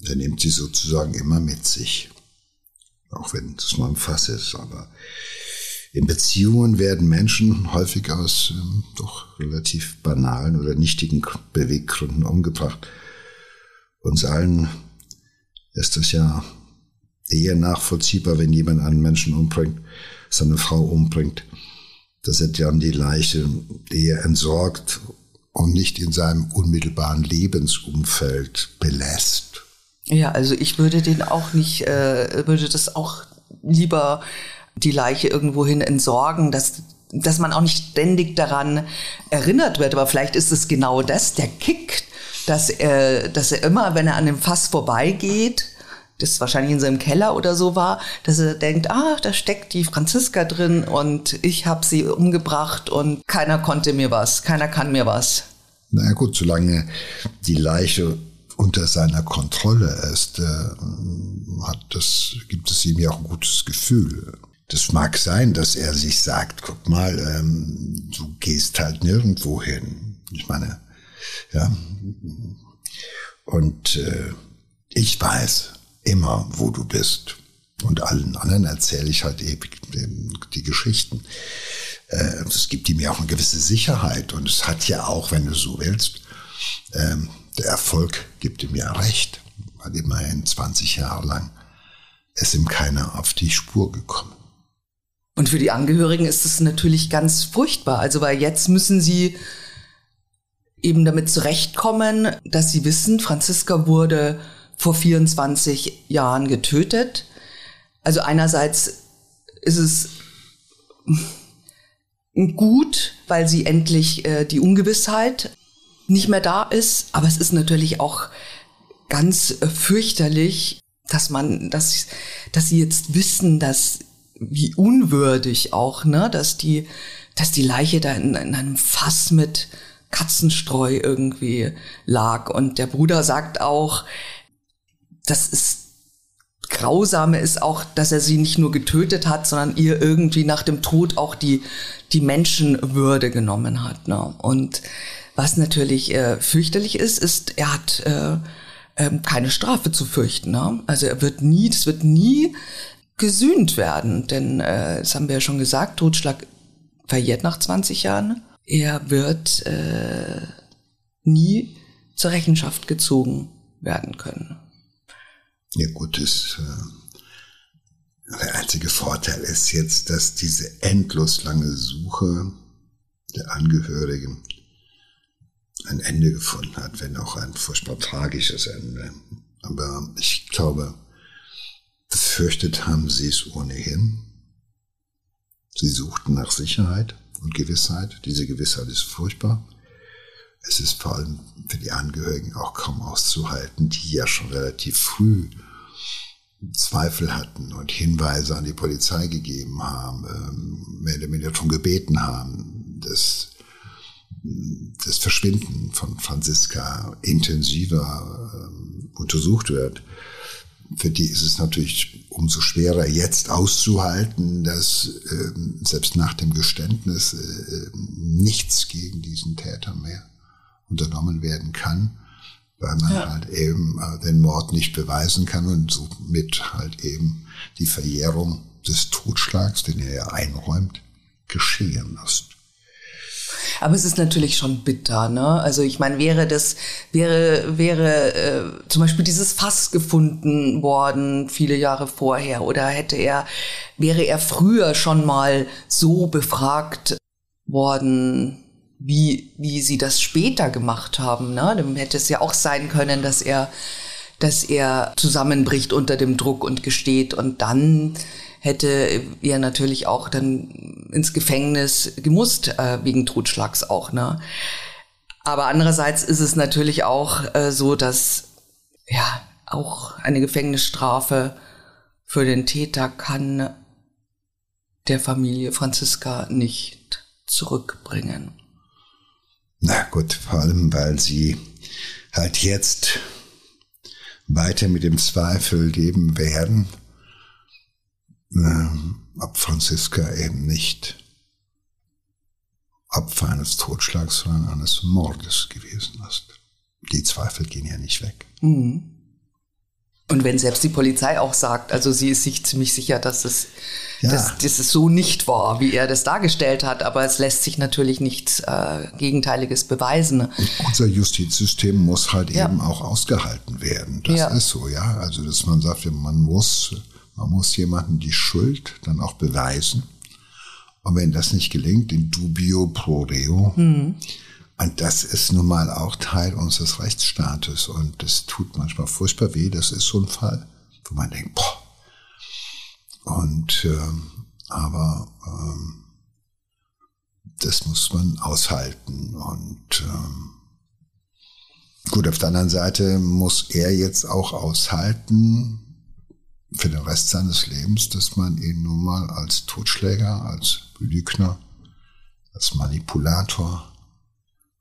er 0.07 0.17
nimmt 0.17 0.41
sie 0.41 0.51
sozusagen 0.51 1.15
immer 1.15 1.41
mit 1.41 1.67
sich. 1.67 2.11
Auch 3.11 3.33
wenn 3.33 3.55
es 3.57 3.79
nur 3.79 3.89
ein 3.89 3.97
Fass 3.97 4.29
ist. 4.29 4.55
Aber 4.55 4.91
in 5.93 6.07
Beziehungen 6.07 6.79
werden 6.79 7.09
Menschen 7.09 7.73
häufig 7.73 8.11
aus 8.11 8.53
ähm, 8.55 8.85
doch 8.97 9.39
relativ 9.39 10.03
banalen 10.03 10.61
oder 10.61 10.75
nichtigen 10.75 11.23
Beweggründen 11.53 12.25
umgebracht. 12.25 12.89
Uns 14.01 14.25
allen 14.25 14.69
ist 15.75 15.97
es 15.97 16.13
ja 16.13 16.45
eher 17.29 17.57
nachvollziehbar, 17.57 18.39
wenn 18.39 18.53
jemand 18.53 18.81
einen 18.81 19.01
Menschen 19.01 19.35
umbringt, 19.35 19.81
seine 20.31 20.57
Frau 20.57 20.81
umbringt, 20.81 21.45
dass 22.23 22.41
er 22.41 22.49
dann 22.49 22.81
die 22.81 22.91
Leiche 22.91 23.49
eher 23.91 24.25
entsorgt 24.25 25.01
und 25.53 25.73
nicht 25.73 25.99
in 25.99 26.13
seinem 26.13 26.51
unmittelbaren 26.53 27.23
Lebensumfeld 27.23 28.71
belässt. 28.81 29.63
Ja, 30.07 30.33
also 30.33 30.55
ich 30.55 30.79
würde 30.79 31.01
den 31.01 31.23
auch 31.23 31.55
nicht, 31.55 31.87
äh, 31.87 32.47
würde 32.47 32.69
das 32.69 32.95
auch 32.95 33.25
lieber 33.63 34.23
die 34.77 34.91
Leiche 34.91 35.29
irgendwohin 35.29 35.81
entsorgen, 35.81 36.51
dass 36.51 36.83
dass 37.15 37.39
man 37.39 37.53
auch 37.53 37.61
nicht 37.61 37.91
ständig 37.91 38.35
daran 38.35 38.85
erinnert 39.31 39.79
wird. 39.79 39.95
Aber 39.95 40.07
vielleicht 40.07 40.35
ist 40.35 40.51
es 40.51 40.67
genau 40.67 41.01
das, 41.01 41.35
der 41.35 41.47
Kick, 41.47 42.04
dass 42.47 42.71
er, 42.71 43.29
dass 43.29 43.53
er 43.53 43.63
immer, 43.63 43.95
wenn 43.95 44.07
er 44.07 44.17
an 44.17 44.27
dem 44.27 44.39
Fass 44.39 44.69
vorbeigeht, 44.69 45.67
das 46.19 46.41
wahrscheinlich 46.41 46.73
in 46.73 46.81
seinem 46.81 46.99
Keller 46.99 47.35
oder 47.35 47.57
so 47.57 47.75
war, 47.75 48.01
dass 48.23 48.39
er 48.39 48.55
denkt, 48.55 48.91
ah, 48.91 49.17
da 49.21 49.33
steckt 49.33 49.73
die 49.73 49.85
Franziska 49.85 50.45
drin 50.45 50.85
und 50.85 51.39
ich 51.43 51.67
habe 51.67 51.85
sie 51.85 52.05
umgebracht 52.05 52.89
und 52.89 53.27
keiner 53.27 53.59
konnte 53.59 53.93
mir 53.93 54.11
was, 54.11 54.43
keiner 54.43 54.69
kann 54.69 54.93
mir 54.93 55.07
was. 55.07 55.45
Na 55.91 56.13
gut, 56.13 56.37
solange 56.37 56.89
die 57.47 57.55
Leiche 57.55 58.17
unter 58.57 58.87
seiner 58.87 59.23
Kontrolle 59.23 59.91
ist, 60.13 60.39
äh, 60.39 61.63
hat 61.63 61.79
das, 61.91 62.37
gibt 62.49 62.71
es 62.71 62.85
ihm 62.85 62.99
ja 62.99 63.11
auch 63.11 63.19
ein 63.19 63.25
gutes 63.25 63.65
Gefühl. 63.65 64.33
Das 64.69 64.93
mag 64.93 65.19
sein, 65.19 65.53
dass 65.53 65.77
er 65.77 65.93
sich 65.95 66.23
sagt, 66.23 66.63
guck 66.63 66.89
mal, 66.89 67.19
ähm, 67.19 68.11
du 68.17 68.35
gehst 68.41 68.79
halt 68.79 69.05
nirgendwo 69.05 69.63
hin. 69.63 70.17
Ich 70.33 70.49
meine, 70.49 70.81
ja. 71.53 71.75
Und 73.45 73.97
äh, 73.97 74.33
ich 74.89 75.21
weiß 75.21 75.71
immer, 76.05 76.49
wo 76.51 76.71
du 76.71 76.85
bist. 76.85 77.37
Und 77.83 78.03
allen 78.03 78.37
anderen 78.37 78.65
erzähle 78.65 79.11
ich 79.11 79.25
halt 79.25 79.43
eben 79.43 80.33
die 80.55 80.63
Geschichten. 80.63 81.25
Es 82.09 82.67
äh, 82.67 82.69
gibt 82.69 82.89
ihm 82.89 83.01
ja 83.01 83.11
auch 83.11 83.19
eine 83.19 83.27
gewisse 83.27 83.59
Sicherheit 83.59 84.33
und 84.33 84.49
es 84.49 84.67
hat 84.67 84.87
ja 84.89 85.07
auch, 85.07 85.33
wenn 85.33 85.47
du 85.47 85.55
so 85.55 85.79
willst, 85.81 86.21
ähm, 86.93 87.29
der 87.59 87.67
Erfolg 87.67 88.25
gibt 88.41 88.63
ihm 88.63 88.75
ja 88.75 88.93
recht, 88.93 89.41
weil 89.79 89.97
immerhin 89.97 90.47
20 90.47 90.97
Jahre 90.97 91.27
lang 91.27 91.51
ist 92.35 92.55
ihm 92.55 92.67
keiner 92.67 93.19
auf 93.19 93.35
die 93.35 93.51
Spur 93.51 93.93
gekommen. 93.93 94.33
Und 95.37 95.49
für 95.49 95.59
die 95.59 95.71
Angehörigen 95.71 96.27
ist 96.27 96.45
es 96.45 96.61
natürlich 96.61 97.11
ganz 97.11 97.45
furchtbar. 97.45 97.99
Also 97.99 98.21
weil 98.21 98.41
jetzt 98.41 98.69
müssen 98.69 99.01
sie 99.01 99.37
eben 100.85 101.05
damit 101.05 101.31
zurechtkommen, 101.31 102.37
dass 102.45 102.71
sie 102.71 102.85
wissen, 102.85 103.19
Franziska 103.19 103.87
wurde 103.87 104.41
vor 104.77 104.95
24 104.95 106.05
Jahren 106.09 106.47
getötet. 106.47 107.25
Also 108.03 108.21
einerseits 108.21 109.05
ist 109.63 109.79
es 109.79 110.09
gut, 112.57 113.15
weil 113.29 113.49
sie 113.49 113.67
endlich 113.67 114.25
äh, 114.27 114.45
die 114.45 114.61
Ungewissheit 114.61 115.51
nicht 116.07 116.29
mehr 116.29 116.41
da 116.41 116.65
ist. 116.65 117.09
Aber 117.13 117.27
es 117.27 117.39
ist 117.39 117.53
natürlich 117.53 118.01
auch 118.01 118.29
ganz 119.09 119.63
äh, 119.63 119.69
fürchterlich, 119.69 120.81
dass 121.09 121.31
man, 121.31 121.71
dass, 121.71 122.07
dass 122.53 122.69
sie 122.69 122.81
jetzt 122.81 123.15
wissen, 123.15 123.61
dass 123.61 124.01
wie 124.35 124.75
unwürdig 124.75 125.73
auch, 125.73 126.05
ne, 126.05 126.29
dass 126.31 126.59
die, 126.59 126.89
dass 127.37 127.53
die 127.53 127.63
Leiche 127.63 128.01
da 128.01 128.13
in, 128.13 128.35
in 128.35 128.55
einem 128.55 128.77
Fass 128.77 129.31
mit 129.31 129.69
Katzenstreu 130.15 131.01
irgendwie 131.03 131.73
lag. 132.07 132.49
Und 132.49 132.79
der 132.79 132.87
Bruder 132.87 133.25
sagt 133.25 133.61
auch, 133.61 134.05
das 135.27 135.49
ist 135.49 135.81
Grausame 136.71 137.39
ist 137.39 137.63
auch, 137.63 137.85
dass 137.95 138.11
er 138.11 138.21
sie 138.21 138.39
nicht 138.39 138.59
nur 138.59 138.73
getötet 138.73 139.27
hat, 139.27 139.47
sondern 139.47 139.77
ihr 139.77 140.01
irgendwie 140.01 140.45
nach 140.45 140.63
dem 140.63 140.83
Tod 140.83 141.19
auch 141.19 141.35
die, 141.35 141.63
die 142.13 142.21
Menschenwürde 142.21 143.31
genommen 143.31 143.85
hat. 143.85 144.09
Ne? 144.09 144.35
Und 144.39 144.83
was 145.37 145.57
natürlich 145.57 146.15
äh, 146.15 146.41
fürchterlich 146.41 146.99
ist, 146.99 147.19
ist, 147.19 147.59
er 147.59 147.75
hat 147.75 148.01
äh, 148.07 148.37
äh, 148.97 149.11
keine 149.25 149.51
Strafe 149.51 149.93
zu 149.93 150.05
fürchten. 150.05 150.53
Ne? 150.53 150.81
Also 150.87 151.07
er 151.07 151.21
wird 151.23 151.43
nie, 151.43 151.71
das 151.71 151.87
wird 151.87 152.03
nie 152.03 152.57
gesühnt 153.19 153.77
werden, 153.77 154.27
denn 154.27 154.61
äh, 154.61 154.99
das 154.99 155.15
haben 155.15 155.29
wir 155.29 155.35
ja 155.35 155.41
schon 155.41 155.59
gesagt, 155.59 155.99
Totschlag 155.99 156.47
verjährt 157.07 157.43
nach 157.43 157.59
20 157.59 158.05
Jahren. 158.05 158.43
Er 158.67 159.11
wird 159.11 159.67
äh, 159.67 160.47
nie 161.23 161.77
zur 162.17 162.31
Rechenschaft 162.31 162.87
gezogen 162.87 163.51
werden 163.81 164.17
können. 164.17 164.57
Ja 165.75 165.91
gut, 165.93 166.21
das, 166.21 166.59
äh, 166.59 168.33
der 168.41 168.55
einzige 168.55 168.89
Vorteil 168.89 169.41
ist 169.41 169.73
jetzt, 169.73 170.09
dass 170.09 170.35
diese 170.35 170.83
endlos 170.83 171.45
lange 171.45 171.71
Suche 171.73 172.53
der 173.35 173.51
Angehörigen 173.53 174.43
ein 175.87 176.01
Ende 176.01 176.33
gefunden 176.33 176.77
hat, 176.77 177.01
wenn 177.01 177.17
auch 177.17 177.37
ein 177.37 177.53
furchtbar 177.53 177.99
tragisches 177.99 178.67
Ende. 178.67 179.13
Aber 179.63 180.09
ich 180.19 180.49
glaube, 180.49 180.95
befürchtet 182.09 182.87
haben 182.87 183.11
sie 183.11 183.29
es 183.29 183.55
ohnehin. 183.55 184.25
Sie 185.75 185.89
suchten 185.89 186.35
nach 186.35 186.53
Sicherheit 186.53 187.17
und 187.45 187.55
Gewissheit. 187.55 188.21
Diese 188.25 188.47
Gewissheit 188.47 188.89
ist 188.89 189.03
furchtbar. 189.03 189.63
Es 190.67 190.81
ist 190.81 191.03
vor 191.03 191.17
allem 191.17 191.39
für 191.69 191.77
die 191.77 191.93
Angehörigen 191.93 192.55
auch 192.55 192.75
kaum 192.75 193.03
auszuhalten, 193.03 193.91
die 193.91 194.13
ja 194.13 194.27
schon 194.27 194.49
relativ 194.49 194.99
früh 194.99 195.49
Zweifel 196.73 197.35
hatten 197.35 197.73
und 197.75 197.93
Hinweise 197.93 198.57
an 198.57 198.65
die 198.65 198.73
Polizei 198.73 199.27
gegeben 199.27 199.83
haben, 199.83 200.25
ähm, 200.25 201.03
mehr 201.03 201.17
oder 201.17 201.27
weniger 201.31 201.51
darum 201.51 201.69
gebeten 201.69 202.23
haben, 202.23 203.01
dass 203.01 203.51
das 204.43 205.19
Verschwinden 205.19 205.91
von 205.93 206.19
Franziska 206.19 207.17
intensiver 207.23 208.51
ähm, 208.55 209.11
untersucht 209.15 209.71
wird. 209.71 210.03
Für 210.97 211.11
die 211.11 211.27
ist 211.27 211.43
es 211.43 211.59
natürlich 211.59 212.27
umso 212.31 212.61
schwerer 212.61 213.07
jetzt 213.07 213.51
auszuhalten, 213.51 214.65
dass 214.65 215.11
ähm, 215.31 215.81
selbst 215.83 216.17
nach 216.17 216.35
dem 216.35 216.53
Geständnis 216.53 217.35
äh, 217.35 217.91
nichts 217.95 218.89
gegen 218.89 219.23
diesen 219.23 219.57
Täter 219.57 219.95
mehr 219.95 220.29
unternommen 220.89 221.43
werden 221.43 221.73
kann, 221.73 222.17
weil 222.79 222.97
man 222.97 223.13
ja. 223.13 223.31
halt 223.31 223.49
eben 223.51 223.99
äh, 223.99 224.19
den 224.21 224.41
Mord 224.41 224.73
nicht 224.73 224.95
beweisen 224.95 225.47
kann 225.47 225.67
und 225.67 225.91
somit 225.91 226.75
halt 226.75 227.05
eben 227.05 227.47
die 227.79 227.87
Verjährung 227.87 228.63
des 228.87 229.11
Totschlags, 229.11 229.83
den 229.83 230.01
er 230.01 230.15
ja 230.15 230.27
einräumt, 230.29 231.01
geschehen 231.49 232.19
lässt. 232.21 232.54
Aber 233.81 233.95
es 233.95 234.05
ist 234.05 234.19
natürlich 234.19 234.57
schon 234.57 234.85
bitter, 234.85 235.29
ne? 235.29 235.61
Also 235.61 235.83
ich 235.83 235.99
meine, 235.99 236.19
wäre 236.19 236.47
das, 236.47 236.77
wäre, 237.13 237.79
wäre 237.79 238.35
äh, 238.35 238.89
zum 238.89 239.03
Beispiel 239.03 239.25
dieses 239.25 239.53
Fass 239.53 239.91
gefunden 239.91 240.83
worden 240.83 241.49
viele 241.49 241.77
Jahre 241.77 242.07
vorher 242.07 242.63
oder 242.63 242.87
hätte 242.87 243.17
er, 243.17 243.47
wäre 243.99 244.23
er 244.23 244.39
früher 244.39 244.95
schon 244.95 245.25
mal 245.27 245.67
so 245.89 246.27
befragt 246.27 247.17
worden, 247.67 248.65
wie, 248.99 249.53
wie 249.59 249.83
sie 249.83 249.99
das 249.99 250.21
später 250.21 250.71
gemacht 250.71 251.19
haben, 251.19 251.55
ne? 251.55 251.75
Dann 251.77 251.97
hätte 251.97 252.17
es 252.17 252.29
ja 252.29 252.41
auch 252.41 252.55
sein 252.55 252.89
können, 252.89 253.23
dass 253.23 253.43
er, 253.43 253.71
dass 254.39 254.65
er 254.65 255.13
zusammenbricht 255.17 255.93
unter 255.93 256.17
dem 256.17 256.37
Druck 256.37 256.65
und 256.65 256.83
gesteht 256.83 257.35
und 257.35 257.61
dann 257.61 258.15
hätte 258.65 259.23
er 259.43 259.59
natürlich 259.59 260.07
auch 260.07 260.31
dann 260.31 261.11
ins 261.13 261.35
Gefängnis 261.35 262.15
gemusst, 262.17 262.79
äh, 262.79 263.05
wegen 263.05 263.27
Totschlags 263.27 263.85
auch. 263.85 264.11
Ne? 264.13 264.41
Aber 265.41 265.67
andererseits 265.67 266.25
ist 266.25 266.41
es 266.41 266.57
natürlich 266.57 267.05
auch 267.05 267.55
äh, 267.55 267.71
so, 267.73 267.95
dass 267.95 268.45
ja 269.07 269.43
auch 269.67 270.19
eine 270.19 270.41
Gefängnisstrafe 270.41 271.55
für 272.25 272.47
den 272.47 272.65
Täter 272.65 273.11
kann 273.11 273.69
der 275.09 275.21
Familie 275.21 275.71
Franziska 275.71 276.47
nicht 276.49 277.23
zurückbringen. 277.47 278.59
Na 279.81 280.05
gut, 280.05 280.33
vor 280.33 280.61
allem 280.61 280.91
weil 280.91 281.19
sie 281.19 281.59
halt 282.33 282.63
jetzt 282.63 283.19
weiter 284.47 284.89
mit 284.89 285.03
dem 285.03 285.19
Zweifel 285.19 285.89
leben 285.89 286.39
werden, 286.39 286.89
ähm, 288.55 289.17
ob 289.39 289.57
Franziska 289.57 290.35
eben 290.35 290.67
nicht 290.67 291.17
Opfer 293.11 293.51
eines 293.51 293.77
Totschlags, 293.77 294.39
sondern 294.41 294.69
eines 294.69 295.03
Mordes 295.03 295.69
gewesen 295.69 296.23
ist. 296.29 296.47
Die 297.13 297.23
Zweifel 297.23 297.67
gehen 297.67 297.87
ja 297.87 297.99
nicht 297.99 298.23
weg. 298.23 298.47
Mhm. 298.61 299.11
Und 300.31 300.43
wenn 300.43 300.59
selbst 300.59 300.83
die 300.83 300.89
Polizei 300.89 301.39
auch 301.39 301.53
sagt, 301.53 301.93
also 301.93 302.11
sie 302.11 302.31
ist 302.31 302.45
sich 302.45 302.65
ziemlich 302.65 302.95
sicher, 302.95 303.19
dass 303.19 303.45
es, 303.45 303.67
ja. 304.23 304.31
dass, 304.31 304.57
dass 304.57 304.79
es 304.79 304.91
so 304.91 305.11
nicht 305.11 305.47
war, 305.49 305.81
wie 305.81 305.93
er 305.93 306.07
das 306.07 306.25
dargestellt 306.25 306.83
hat, 306.83 307.03
aber 307.03 307.27
es 307.27 307.39
lässt 307.39 307.63
sich 307.63 307.77
natürlich 307.77 308.21
nichts 308.21 308.61
äh, 308.61 309.09
Gegenteiliges 309.19 309.85
beweisen. 309.85 310.41
Und 310.41 310.71
unser 310.87 311.07
Justizsystem 311.07 311.97
muss 311.97 312.33
halt 312.33 312.51
ja. 312.51 312.65
eben 312.65 312.81
auch 312.81 313.03
ausgehalten 313.03 313.83
werden. 313.83 314.23
Das 314.25 314.39
ja. 314.39 314.47
ist 314.49 314.69
so, 314.69 314.89
ja. 314.89 315.19
Also 315.19 315.45
dass 315.45 315.67
man 315.67 315.83
sagt, 315.83 316.07
man 316.07 316.41
muss 316.41 316.97
man 317.37 317.51
muss 317.51 317.77
jemanden 317.77 318.19
die 318.19 318.33
Schuld 318.33 318.95
dann 319.03 319.21
auch 319.21 319.35
beweisen. 319.35 320.05
Und 321.03 321.17
wenn 321.17 321.33
das 321.33 321.53
nicht 321.53 321.71
gelingt, 321.71 322.13
in 322.13 322.31
dubio 322.31 322.87
pro 322.87 323.23
reo, 323.23 323.75
mhm. 323.77 324.15
und 324.79 325.01
das 325.01 325.25
ist 325.25 325.53
nun 325.53 325.67
mal 325.67 325.91
auch 325.91 326.17
Teil 326.17 326.55
unseres 326.55 327.01
Rechtsstaates 327.01 327.89
und 327.89 328.23
das 328.23 328.47
tut 328.47 328.79
manchmal 328.79 329.07
furchtbar 329.07 329.55
weh, 329.55 329.69
das 329.69 329.93
ist 329.93 330.07
so 330.07 330.21
ein 330.21 330.29
Fall, 330.29 330.67
wo 331.05 331.15
man 331.15 331.31
denkt, 331.31 331.55
boah. 331.55 331.83
Und 333.41 333.85
ähm, 333.85 334.31
aber 334.69 335.27
ähm, 335.47 336.05
das 337.61 337.87
muss 337.87 338.13
man 338.13 338.39
aushalten 338.39 339.35
und 339.35 340.03
ähm, 340.03 340.51
gut, 342.11 342.29
auf 342.29 342.39
der 342.39 342.49
anderen 342.49 342.71
Seite 342.71 343.19
muss 343.19 343.71
er 343.71 343.95
jetzt 343.95 344.25
auch 344.25 344.53
aushalten, 344.53 345.84
für 346.77 346.89
den 346.89 347.01
Rest 347.01 347.31
seines 347.31 347.67
Lebens, 347.67 348.09
dass 348.09 348.37
man 348.37 348.59
ihn 348.59 348.83
nun 348.83 349.05
mal 349.05 349.31
als 349.31 349.67
Totschläger, 349.67 350.45
als 350.45 350.93
Lügner, 350.99 351.59
als 352.53 352.75
Manipulator 352.75 353.93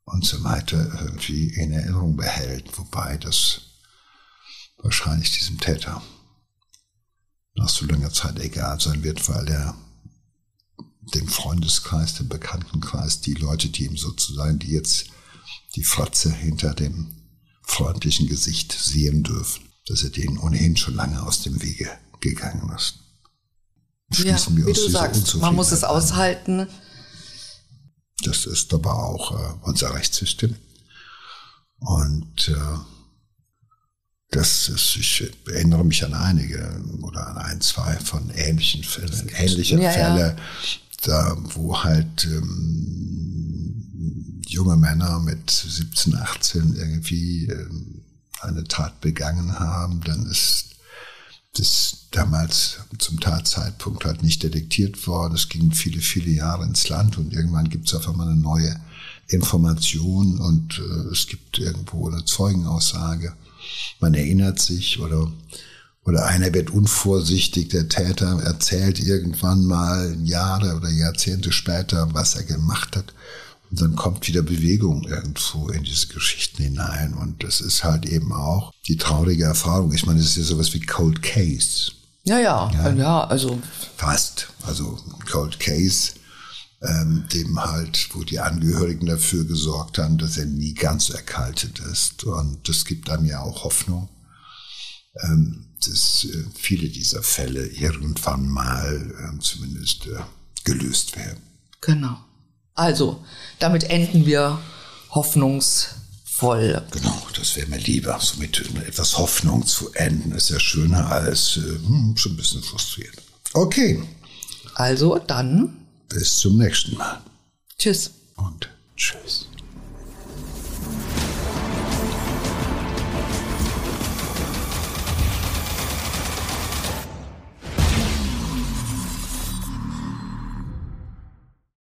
und 0.04 0.24
so 0.24 0.42
weiter 0.44 1.00
irgendwie 1.00 1.48
in 1.48 1.72
Erinnerung 1.72 2.16
behält, 2.16 2.76
wobei 2.78 3.16
das 3.16 3.60
wahrscheinlich 4.78 5.36
diesem 5.38 5.58
Täter 5.58 6.02
nach 7.54 7.68
so 7.68 7.86
langer 7.86 8.12
Zeit 8.12 8.38
egal 8.40 8.80
sein 8.80 9.02
wird, 9.02 9.28
weil 9.28 9.48
er 9.48 9.74
den 11.14 11.28
Freundeskreis, 11.28 12.14
den 12.14 12.28
Bekanntenkreis, 12.28 13.20
die 13.20 13.34
Leute, 13.34 13.68
die 13.68 13.84
ihm 13.84 13.96
sozusagen, 13.96 14.58
die 14.58 14.72
jetzt 14.72 15.06
die 15.76 15.84
Fratze 15.84 16.32
hinter 16.32 16.74
dem 16.74 17.14
freundlichen 17.62 18.26
Gesicht 18.26 18.72
sehen 18.72 19.22
dürfen, 19.22 19.68
dass 19.88 20.02
er 20.02 20.10
denen 20.10 20.38
ohnehin 20.38 20.76
schon 20.76 20.94
lange 20.94 21.22
aus 21.22 21.42
dem 21.42 21.60
Wege 21.62 21.90
gegangen 22.20 22.72
ist. 22.74 23.00
Schließen 24.12 24.58
ja, 24.58 24.66
wie 24.66 24.72
du 24.72 24.88
sagst, 24.88 25.34
man 25.36 25.54
muss 25.54 25.72
es 25.72 25.84
aushalten. 25.84 26.68
Das 28.22 28.46
ist 28.46 28.72
aber 28.72 28.94
auch 28.94 29.32
äh, 29.32 29.54
unser 29.62 29.94
Rechtssystem. 29.94 30.56
Und 31.78 32.48
äh, 32.48 32.78
das 34.30 34.68
ist, 34.68 34.96
ich 34.96 35.30
erinnere 35.46 35.84
mich 35.84 36.04
an 36.04 36.14
einige 36.14 36.82
oder 37.02 37.26
an 37.28 37.38
ein, 37.38 37.60
zwei 37.60 37.94
von 37.96 38.30
ähnlichen 38.30 38.82
Fällen, 38.82 39.28
ähnliche 39.36 39.80
ja, 39.80 39.90
Fälle, 39.90 40.36
ja. 40.36 40.36
da 41.02 41.36
wo 41.54 41.82
halt 41.82 42.24
ähm, 42.24 43.64
junge 44.46 44.76
Männer 44.76 45.20
mit 45.20 45.50
17, 45.50 46.16
18 46.16 46.74
irgendwie 46.76 47.46
ähm, 47.46 48.03
eine 48.44 48.64
Tat 48.64 49.00
begangen 49.00 49.58
haben, 49.58 50.00
dann 50.04 50.26
ist 50.26 50.70
das 51.56 52.06
damals 52.10 52.78
zum 52.98 53.20
Tatzeitpunkt 53.20 54.04
halt 54.04 54.22
nicht 54.22 54.42
detektiert 54.42 55.06
worden. 55.06 55.34
Es 55.34 55.48
ging 55.48 55.72
viele, 55.72 56.00
viele 56.00 56.30
Jahre 56.30 56.64
ins 56.64 56.88
Land 56.88 57.16
und 57.18 57.32
irgendwann 57.32 57.68
gibt 57.68 57.88
es 57.88 57.94
auf 57.94 58.08
einmal 58.08 58.28
eine 58.28 58.40
neue 58.40 58.80
Information 59.28 60.38
und 60.38 60.78
äh, 60.78 61.12
es 61.12 61.26
gibt 61.26 61.58
irgendwo 61.58 62.08
eine 62.08 62.24
Zeugenaussage. 62.24 63.34
Man 64.00 64.14
erinnert 64.14 64.60
sich 64.60 65.00
oder 65.00 65.30
oder 66.04 66.26
einer 66.26 66.52
wird 66.52 66.70
unvorsichtig, 66.70 67.68
der 67.68 67.88
Täter 67.88 68.38
erzählt 68.42 69.00
irgendwann 69.00 69.64
mal 69.64 70.14
Jahre 70.22 70.76
oder 70.76 70.90
Jahrzehnte 70.90 71.50
später, 71.50 72.12
was 72.12 72.34
er 72.34 72.44
gemacht 72.44 72.94
hat. 72.96 73.14
Und 73.70 73.80
dann 73.80 73.96
kommt 73.96 74.28
wieder 74.28 74.42
Bewegung 74.42 75.04
irgendwo 75.04 75.68
in 75.68 75.82
diese 75.82 76.08
Geschichten 76.08 76.62
hinein. 76.62 77.14
Und 77.14 77.42
das 77.42 77.60
ist 77.60 77.82
halt 77.84 78.06
eben 78.06 78.32
auch 78.32 78.72
die 78.86 78.96
traurige 78.96 79.44
Erfahrung. 79.44 79.92
Ich 79.92 80.06
meine, 80.06 80.20
es 80.20 80.26
ist 80.26 80.36
ja 80.36 80.42
sowas 80.44 80.74
wie 80.74 80.80
Cold 80.80 81.22
Case. 81.22 81.92
Ja, 82.24 82.38
ja, 82.38 82.70
ja, 82.72 82.90
ja 82.92 83.24
also. 83.24 83.60
Fast. 83.96 84.48
Also 84.62 84.98
Cold 85.30 85.60
Case, 85.60 86.12
ähm, 86.82 87.24
dem 87.32 87.62
halt, 87.62 88.08
wo 88.14 88.22
die 88.22 88.40
Angehörigen 88.40 89.06
dafür 89.06 89.44
gesorgt 89.44 89.98
haben, 89.98 90.18
dass 90.18 90.36
er 90.36 90.46
nie 90.46 90.74
ganz 90.74 91.10
erkaltet 91.10 91.80
ist. 91.80 92.24
Und 92.24 92.68
das 92.68 92.84
gibt 92.84 93.10
einem 93.10 93.26
ja 93.26 93.40
auch 93.40 93.64
Hoffnung. 93.64 94.08
Ähm, 95.22 95.66
dass 95.86 96.24
äh, 96.24 96.44
viele 96.54 96.88
dieser 96.88 97.22
Fälle 97.22 97.66
irgendwann 97.66 98.48
mal 98.48 99.12
äh, 99.18 99.38
zumindest 99.40 100.06
äh, 100.06 100.20
gelöst 100.64 101.16
werden. 101.16 101.42
Genau. 101.80 102.18
Also, 102.74 103.24
damit 103.58 103.84
enden 103.84 104.26
wir 104.26 104.58
hoffnungsvoll. 105.10 106.82
Genau, 106.90 107.26
das 107.36 107.56
wäre 107.56 107.68
mir 107.68 107.78
lieber. 107.78 108.18
So 108.20 108.38
mit 108.38 108.62
etwas 108.86 109.18
Hoffnung 109.18 109.66
zu 109.66 109.92
enden 109.94 110.32
ist 110.32 110.50
ja 110.50 110.58
schöner 110.58 111.10
als 111.10 111.56
äh, 111.56 111.60
hm, 111.60 112.14
schon 112.16 112.32
ein 112.32 112.36
bisschen 112.36 112.62
frustriert. 112.62 113.14
Okay. 113.52 114.02
Also 114.74 115.18
dann. 115.18 115.76
Bis 116.08 116.36
zum 116.36 116.58
nächsten 116.58 116.96
Mal. 116.96 117.22
Tschüss. 118.96 119.48